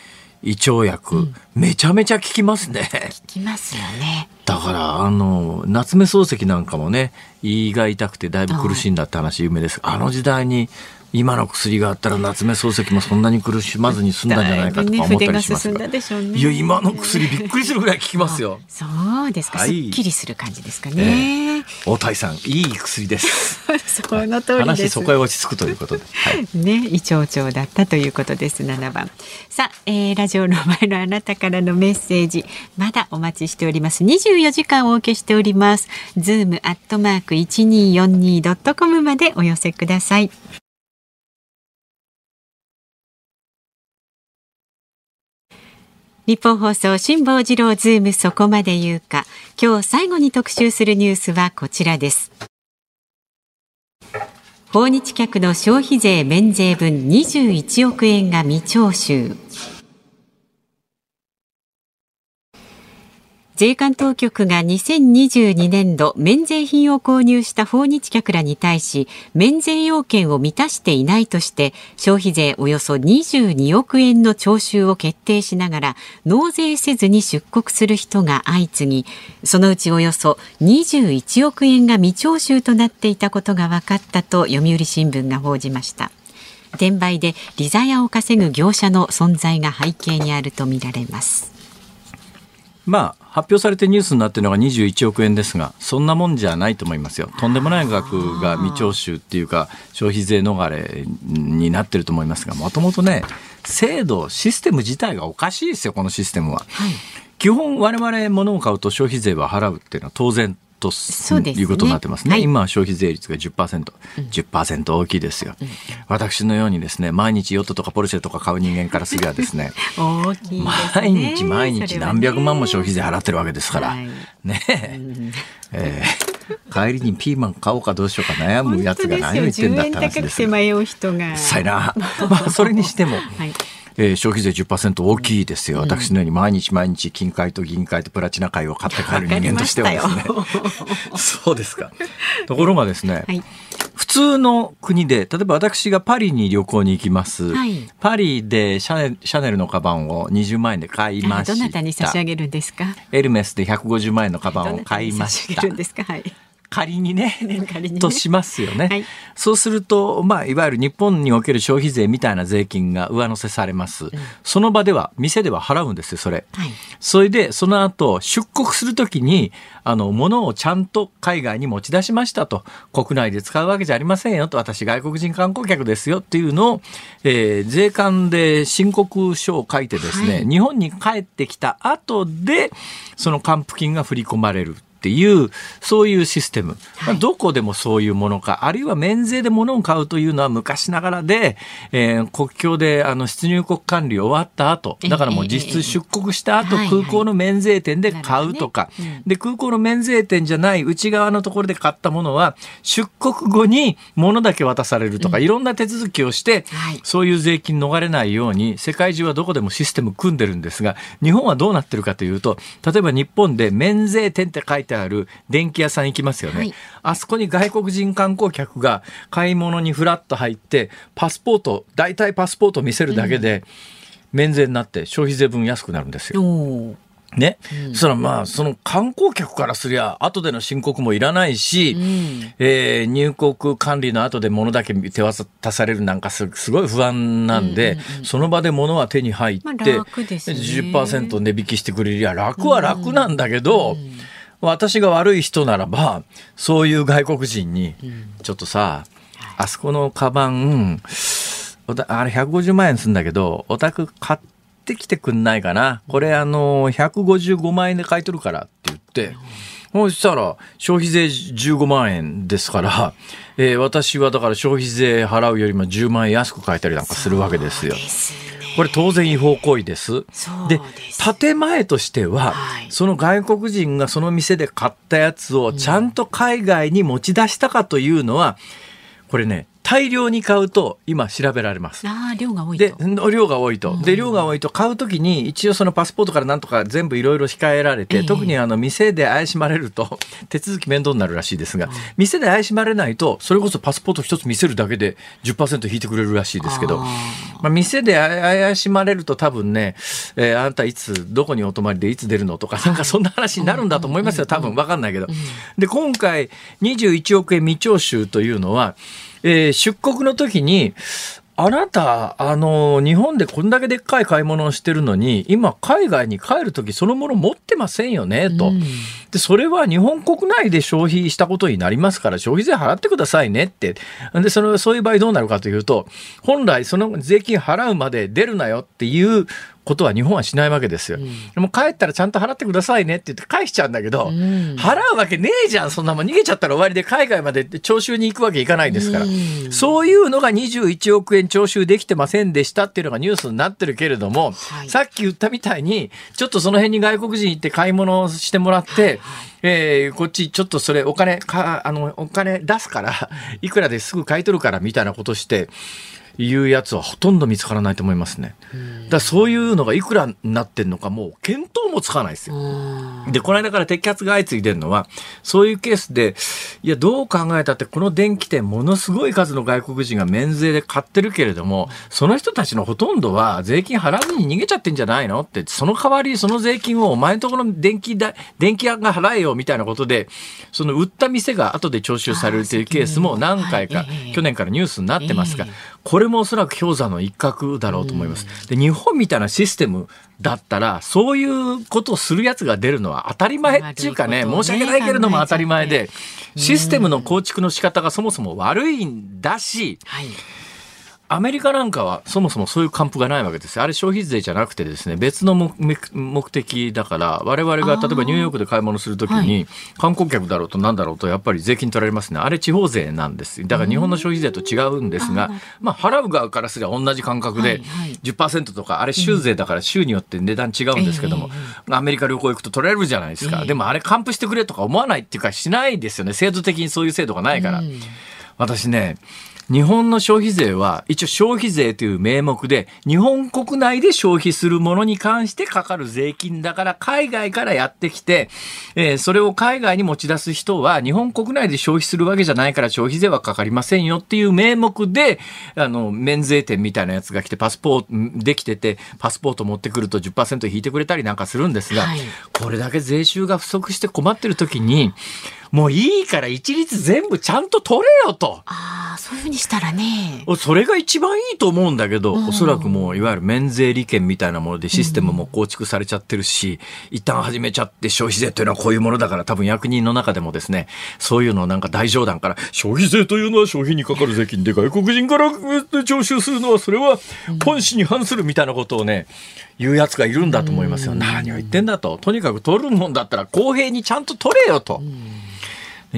[0.45, 2.89] 胃腸薬、うん、めちゃめちゃ効きますね。
[2.93, 4.29] 効きますよね。
[4.45, 9.81] だからあの夏目漱石なんかもね胃が痛くてだいぶ苦しいんだって話有名です。
[9.83, 10.69] あの時代に
[11.15, 16.01] 今の薬があったら夏目漱石もそんなに苦しまずに済んだんじゃないかとか思ったりしますが、ね
[16.35, 18.59] いや今の薬びっくりするぐらい効きますよ。
[18.67, 18.85] そ
[19.29, 21.59] うですか、はい、すっきりする感じですかね。
[21.59, 23.63] えー、大谷さんいい薬です。
[24.03, 29.09] その通り話そこへ落ち着くということで、はい、ねイ長調だったということです7番。
[29.49, 32.45] さあ、えー、ラジオの前のあなたからのメッセージ
[32.77, 34.03] まだお待ちしております。
[34.03, 35.89] 24時間お受けしております。
[36.17, 40.31] ズームアットマーク一二四二ドットコムまでお寄せください。
[46.27, 49.27] 日本放送辛坊治郎ズームそこまで言うか。
[49.61, 52.33] 今日最後に特集するニュースはこちらです。
[54.73, 59.37] 訪日客の消費税免税分21億円が未徴収。
[63.57, 75.97] 税関当局が2022年度免税品を購入した訪日客らに対し免税要件を満たしていないとして消費税およそ22億円の徴収を決定しながら
[76.27, 86.11] 納税せずに出国する人が相次ぎそのうちおよそ21億円が未徴収となっていたことが分かったと読売新聞が報じました。
[86.75, 91.54] 転売で利ザヤを稼ぐ業者の存在が背景にあるとみられます。
[92.87, 97.31] まあ、発表されてニュースになっているのが21億円ですが、そんなもんじゃないと思いますよ。
[97.41, 103.25] とんでもない額が未徴収っていうか、消費税逃れになってると思いますが、もともとね、
[103.65, 106.59] 制度、システム自体がおかしいですよ、このシステムは。
[106.59, 106.91] はい、
[107.39, 110.57] 基本、我々物を買うと消費税は払うっていうのは当然
[110.91, 112.33] ということになってますね。
[112.33, 113.93] はい、今は消費税率が10%。
[114.31, 115.69] 10%大きいですよ、うん、
[116.09, 125.33] 私のようにですね、毎日ヨットとかポルシェとか買う人間からすればですね、 大きい、ね、毎日毎日何百万も消費税払ってるわけですから、ねえ、うん、
[125.73, 126.34] えー、
[126.73, 130.49] 帰りにピーマン買おうかどうしようか悩むやつが何を言ってんだって話ですよ。
[130.49, 131.37] 迷う人が。
[131.37, 131.95] さいな。
[132.29, 133.53] まあ、それにしても、はい。
[133.97, 140.25] えー、消費税10%大きいですよ、うん、私のように毎日毎日金塊と銀塊とプラチナ塊を買って帰る人間としてはですね。
[141.17, 141.93] そうですか。
[142.47, 143.43] ところがですね、はい、
[143.95, 151.55] 普通の国で例えば私がパリに旅行に行きます、はい、パリでシャネシャネルのカバンを20万円で買いました。
[151.55, 152.85] どなたに差し上げるんですか？
[153.13, 156.25] エルメスで150万円のカバンを買いました、はい
[156.71, 157.39] 仮にね。
[157.43, 157.61] ね、
[158.01, 159.05] としますよね、はい、
[159.35, 164.11] そうすると、まあ、いわゆる日本における消費税みたいな税金が上乗せされます、うん、
[164.43, 169.53] その場では店では払うんですよそれ、はい、それでその後出国するときに
[169.85, 172.65] あの物をちゃんと海外に持ち出しましたと。
[172.93, 174.57] 国内で使うわけじゃありませんよと。
[174.57, 176.21] 私外国人観光客ですよ。
[176.21, 176.83] っていうのを、
[177.23, 182.71] えー、税関で申告書を書いてですね、はい、日本に帰ってきた後で
[183.17, 185.51] その還付金が振り込まれるっていう
[185.83, 191.59] そういうシステム、はい、どこでもそういうものかあるいは免税で物を買うというのは昔ながらで、
[191.93, 198.89] えー、国境であの出入国管理終わった後だからもう実質出国した後、空港の免税店で買うとか、
[199.27, 206.65] で空港の免税店じゃない内側のところで買ったものは出国後に物だけ渡されるとか、いろんな手続きをして、
[207.03, 223.65] そういう税金逃れないように世界中はどこでもシステム組んでるんですが日本はどうなってるかというと例えば日本で免税店って書いててある電気屋さん行きますよね、はい、あそこに外国人観光客が買い物にふらっと入ってパスポート大体パスポート見せるだけで、
[224.33, 226.43] 免税になって消費税分安くなるんですよ。
[227.37, 244.21] ね、うん、そらまあその観光客からすりゃ後での申告もいらないし、うん、えー、入国管理の後で物だけ手渡されるなんかすごい不安なんで、うんうん、その場で物は手に入って、まあ、楽ですね、10%値引きしてくれりゃ楽は楽なんだけど、うん
[244.61, 246.23] 私が悪い人ならば
[246.57, 247.95] そういう外国人に、
[248.43, 249.05] ちょっとさ、
[249.57, 251.01] あそこのカバン
[252.09, 254.41] あれ150万円するんだけどお宅買っ
[254.85, 256.03] てきてくんないかな？
[256.09, 259.37] これあの155万円で買い取るからって言って。
[259.93, 263.15] そしたら消費税15万円ですから、
[263.57, 267.95] えー、私はだから消費税払うよりも10万円安く買えたりなんかするわけですよ。
[268.77, 270.25] これ当然違法行為です。
[270.69, 270.81] で
[271.39, 278.57] 建前としては、はい、その外国人がその店で買ったやつをちゃんと海外に持ち出したかというのは、
[279.29, 282.09] これね大量に買うと今調べられます。
[282.09, 282.97] あ量が多いと。
[282.97, 283.99] で量が多いと。
[283.99, 290.19] で量が多いと買うときに一応そのパスポートからなんとか全部いろいろ控えられて、えー、特にあの店で怪しまれると
[290.49, 297.05] 手続き面倒になるらしいですが、うん、店で怪しまれないとそれこそパスポート一つ見せるだけで10%引いてくれるらしいですけど、あ
[297.61, 299.97] まあ、店で怪しまれると多分ね、
[300.37, 305.27] えー、あなたいつどこにお泊まりでいつ出るのとかなんかそんな話になるんだと思いますよ多分わかんないけど。
[305.77, 306.49] で今回
[306.81, 308.97] 21億円未徴収というのは
[309.45, 310.95] えー、出国の時に、
[311.57, 318.81] あなた、あの、日本でこんだけでっかい買い物をしてるのに、今、海外に帰るときそのもの持ってませんよね、と、うん。
[319.31, 323.95] で、それは日本国内で消費したことになりますから、消費税払ってくださいねって。
[324.35, 326.09] で、その、そういう場合どうなるかというと、
[326.43, 329.47] 本来その税金払うまで出るなよっていう
[329.85, 331.19] ことは日本はしないわけですよ。
[331.19, 336.27] うん、でも帰ったらちゃんと払ってくださいねって言って返しちゃうんだけど、うん、払うわけねえじゃん、そんなもん。
[336.27, 339.25] 逃げちゃったら終わりで海外まで徴収に行くわけいかないですから。
[339.25, 349.19] うん、そういうのが21億円徴収できてませんでしたっていうのがニュースになってるけれども、はい、さっき言ったみたいに、ちょっとその辺に外国人行って買い物してもらって、はいはい。
[349.67, 353.31] えー、こっちちょっとそれお金か、あの、お金出すから、
[353.63, 355.69] いくらですぐ買い取るからみたいなことして、
[356.39, 358.55] いうやつはほとんど見つからないと思いますね。
[359.09, 362.57] だそういうのがいくらになってんのかもう見当もつかないですよ。
[363.31, 365.07] で、この間から摘発が相次いでるのは、
[365.43, 366.35] そういうケースで、
[366.83, 375.41] いや、どう考えたってこの電気店ものすごい数の外国人が免税で買ってるけれども、その人たちのほとんどは税金払わずに逃げちゃってんじゃないの？
[375.41, 380.29] って、その代わりその税金をお前のところの電気代、電気屋が払えよみたいなことで、
[380.73, 384.05] その売った店が後で徴収されるというケースも何回か、
[384.35, 385.67] 去年からニュースになってますが、
[386.03, 388.69] これもおそらく氷山の一角だろうと思います。
[388.69, 390.09] で日本みたいなシステム
[390.41, 396.11] だったらそういうことをするやつが出るのは当たり前っていうかね申し訳ないけれども当たり前で
[396.57, 400.27] システムの構築の仕方がそもそも悪いんだし、はい
[401.35, 409.67] アメリカなんかはそもそもそういう還付がないわけですあれ消費税じゃなくてですね別の目的だから我々が例えばニューヨークで買い物するときに
[409.99, 412.39] 観光客だろうとなんだろうとやっぱり税金取られますね。
[412.39, 413.67] あれ地方税なんです。
[413.67, 417.81] だから日本の消費税と違うんですが、まあ、払う側からすれば同じ感覚で
[418.23, 421.51] 10%とかあれ州税だから州によって値段違うんですけども、
[421.91, 423.65] アメリカ旅行行くと取られるじゃないですか。
[423.65, 426.33] でもあれ還付してくれとか思わないっていうかしないですよね。
[426.33, 427.83] 制度的にそういう制度がないから。
[428.57, 429.17] 私ね
[429.71, 438.51] 日本の消費税は一応消費税という名目で日本国内で消費するものに関してかかる税金だから海外からやってきて、
[438.95, 445.39] えー、それを海外に持ち出す人は日本国内で消費するわけじゃないから消費税はかかりませんよっていう名目で
[445.77, 448.03] あの免税店みたいなやつが来てパスポー
[448.39, 452.21] トできててパスポート持ってくると10%引いてくれたりなんかするんですが、はい、
[452.53, 455.15] これだけ税収が不足して困ってる時に
[455.75, 458.63] もういいから一律全部ちゃんと取れよと。
[458.65, 460.45] ああ、そういうふうにしたらね。
[460.57, 466.79] それが一番いいと思うんだけど、うん、おそらくもういわゆる免税利権みたいなものでシステムも構築されちゃってるし、
[467.11, 470.87] うん、一旦始めちゃって消費税というのはこういうものだから多分役人の中でもですね、
[471.19, 475.51] そういうのをなんか大冗談から消費税というのは消費にかかる税金で外国人から
[476.05, 477.19] 徴収するのはそれは
[477.65, 479.27] 本旨に反するみたいなことをね、
[479.81, 481.17] 言うやつがいるんだと思いますよ。
[481.17, 482.17] 何を言ってんだと。
[482.19, 485.03] とにかく取るもんだったら公平にちゃんと取れよと。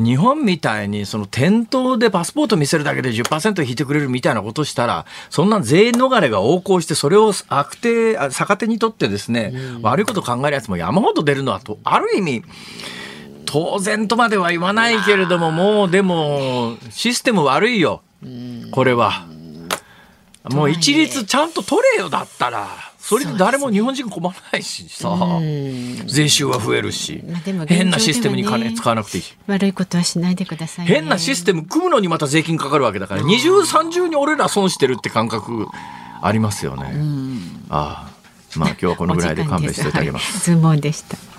[0.01, 12.45] 日本みたいにその店頭でパスポート見せるだけで10%引いてくれるみたいなことしたら、そんな税逃れが横行して、それを悪手、逆手にとってですね、うん、悪いこと考えるやつも山ほど出るのはと、ある意味、
[13.47, 18.03] 当然とまでは言わないけれども、もうでも、システム悪いよ。
[18.73, 19.27] これは。
[20.51, 22.69] もう一律ちゃんと取れよだったら。
[23.07, 25.17] それで誰も日本人困らないしさ、
[26.07, 29.25] 税収は増えるし、まあね、変なシステムに金使わなくていい。
[29.47, 35.69] 悪いことはしないでください、ね、変なシステム組むのにまた税金かかるわけだから二重三重に俺ら損してるって感覚
[36.21, 36.93] ありますよね。
[37.71, 38.59] ああ。
[38.59, 40.51] まあ今日はこのぐらいで勘弁していただきます。
[40.51, 41.36] ズモンでした。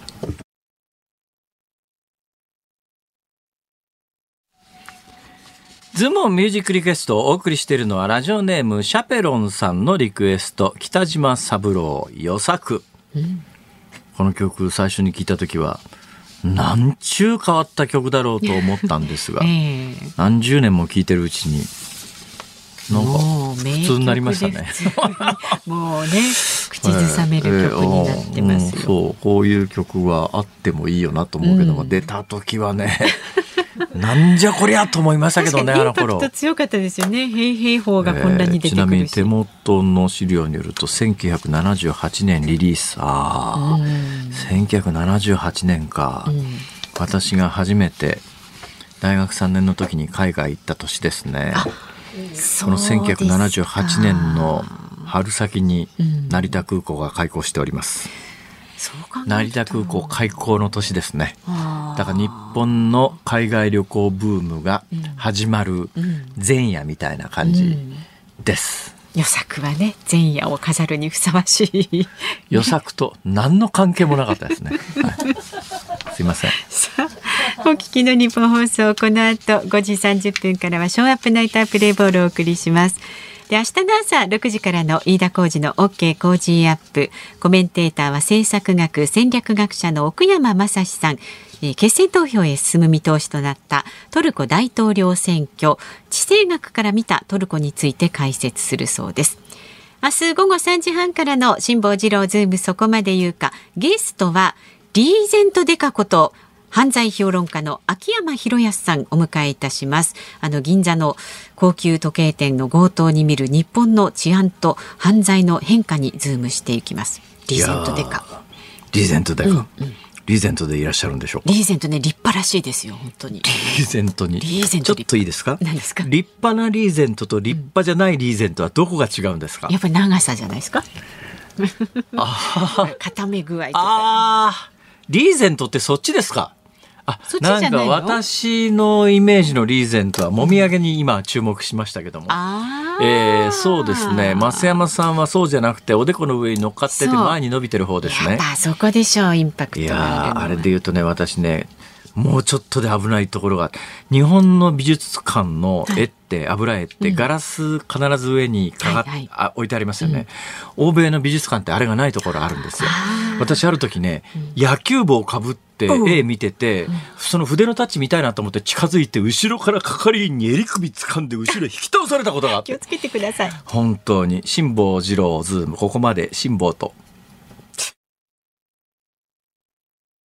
[5.98, 12.84] ズモンミュージックリクエストをお送りしているのはラジオネームシャペロンさんのリクエスト北島三郎予作、
[13.16, 13.44] うん、
[14.16, 15.80] この曲最初に聞いた時は
[16.44, 21.66] なんちゅう変わった曲だろうと思ったんですが、 えー、何十年も聴いてるうちに
[22.92, 23.20] なんか
[23.56, 24.70] 普通になりましたね。
[25.66, 26.10] もうね
[26.70, 33.00] 口ずさめる曲になってますよ、えー、そうこういう曲はあってもいいよなと思うけども、うん、出た時はね
[33.96, 36.22] なんじゃこりゃと思いましたけどね、あの頃。
[36.30, 37.28] 強かったですよね。
[37.28, 42.98] 平平法が混乱に出てくる、えー、ちなみに手元の資料によると、1978年リリース。
[43.00, 43.80] ああ、
[44.52, 46.30] 1978年か。
[47.00, 48.20] 私が初めて
[49.02, 51.54] 大学3年の時に海外行った年ですね。
[52.64, 54.66] この1978年の
[55.06, 55.88] 春先に
[56.30, 58.10] 成田空港が開港しております。
[58.22, 58.27] うん
[59.26, 61.36] 成田空港開港の年ですね。
[61.98, 64.84] だから日本の海外旅行ブームが
[65.16, 65.90] 始まる
[66.36, 67.76] 前夜みたいな感じ
[68.44, 72.08] です、予策はね前夜を飾るにふさわしい。
[72.50, 74.80] 予策と何の関係もなかったですね、はい、
[76.14, 76.52] すいません。
[77.62, 83.00] お聞きの日本放送この後5時30分からはショーアップナイタープレイボールをお送りします
[83.50, 87.10] で明日の朝6時からの飯田浩二の OK 工事アップ。
[87.40, 91.18] コメンテーターは地政学戦略学者の奥山真司さん。
[91.78, 95.78] 決選投票へ進む見通しとなったトルコ大統領選挙。
[96.10, 99.40] 地政学から見たトルコについて解説するそうです。
[100.04, 103.54] 明日午後3時半からの辛坊治郎ズームそこまで言うか。
[103.78, 104.58] ゲストは
[104.92, 106.34] リーゼントデカこと
[106.70, 110.16] 犯罪評論家の秋山博康さんお迎えいたします。
[110.42, 111.16] あの銀座の
[111.56, 117.22] 高級時計店の強盗に見る日本の治安と犯罪の変化にズームしていきます。
[117.48, 118.44] リーゼントデカ。
[118.92, 119.66] リーゼントデカ、うんうん。
[120.26, 121.54] リーゼントでいらっしゃるんでしょうか？
[121.54, 123.40] リーゼントね立派らしいですよ本当に。
[123.40, 124.40] リーゼントに。
[124.42, 125.58] リーゼントちょっといいですか？
[125.62, 126.04] 何ですか？
[126.04, 129.70] 立派なリーゼントと立派じゃないリーゼントはどこが違うんですか？
[129.72, 130.84] やっぱり長さじゃないですか？
[132.18, 133.80] あ固め具合とか。
[133.80, 134.72] ああ
[135.10, 136.54] リーゼントってそっちですか？
[137.10, 142.28] あなんか私のイメージのリーゼントはもみあげに今注目しましたけども、
[143.02, 144.36] えー、そうですね。
[144.36, 148.38] 増山さんはそうじゃなくておでこの上に乗っかってて前に伸びてる方ですね。
[148.42, 151.70] あそこでしょうインパクトいやあれで言うとね私ね
[152.14, 153.72] もうちょっとで危ないところが
[154.12, 160.28] 日本の美術館の絵って油絵ってガラス必ず上にかか、はいあ置いてありますよね、
[160.76, 162.90] うん、欧米の美術館ってあれがないところあるんですよ。
[163.40, 164.24] 私ある時ね、
[164.58, 172.74] 野球帽をかぶって絵見てて、うん、その筆のタッチ見たいなと思って近づいて後ろから係員に襟首掴んで後ろ引き倒されたことがあって。
[172.74, 173.52] 気をつけてください。
[173.66, 174.42] 本当に。
[174.46, 175.78] 辛坊治郎ズーム。
[175.78, 176.94] ここまで辛坊と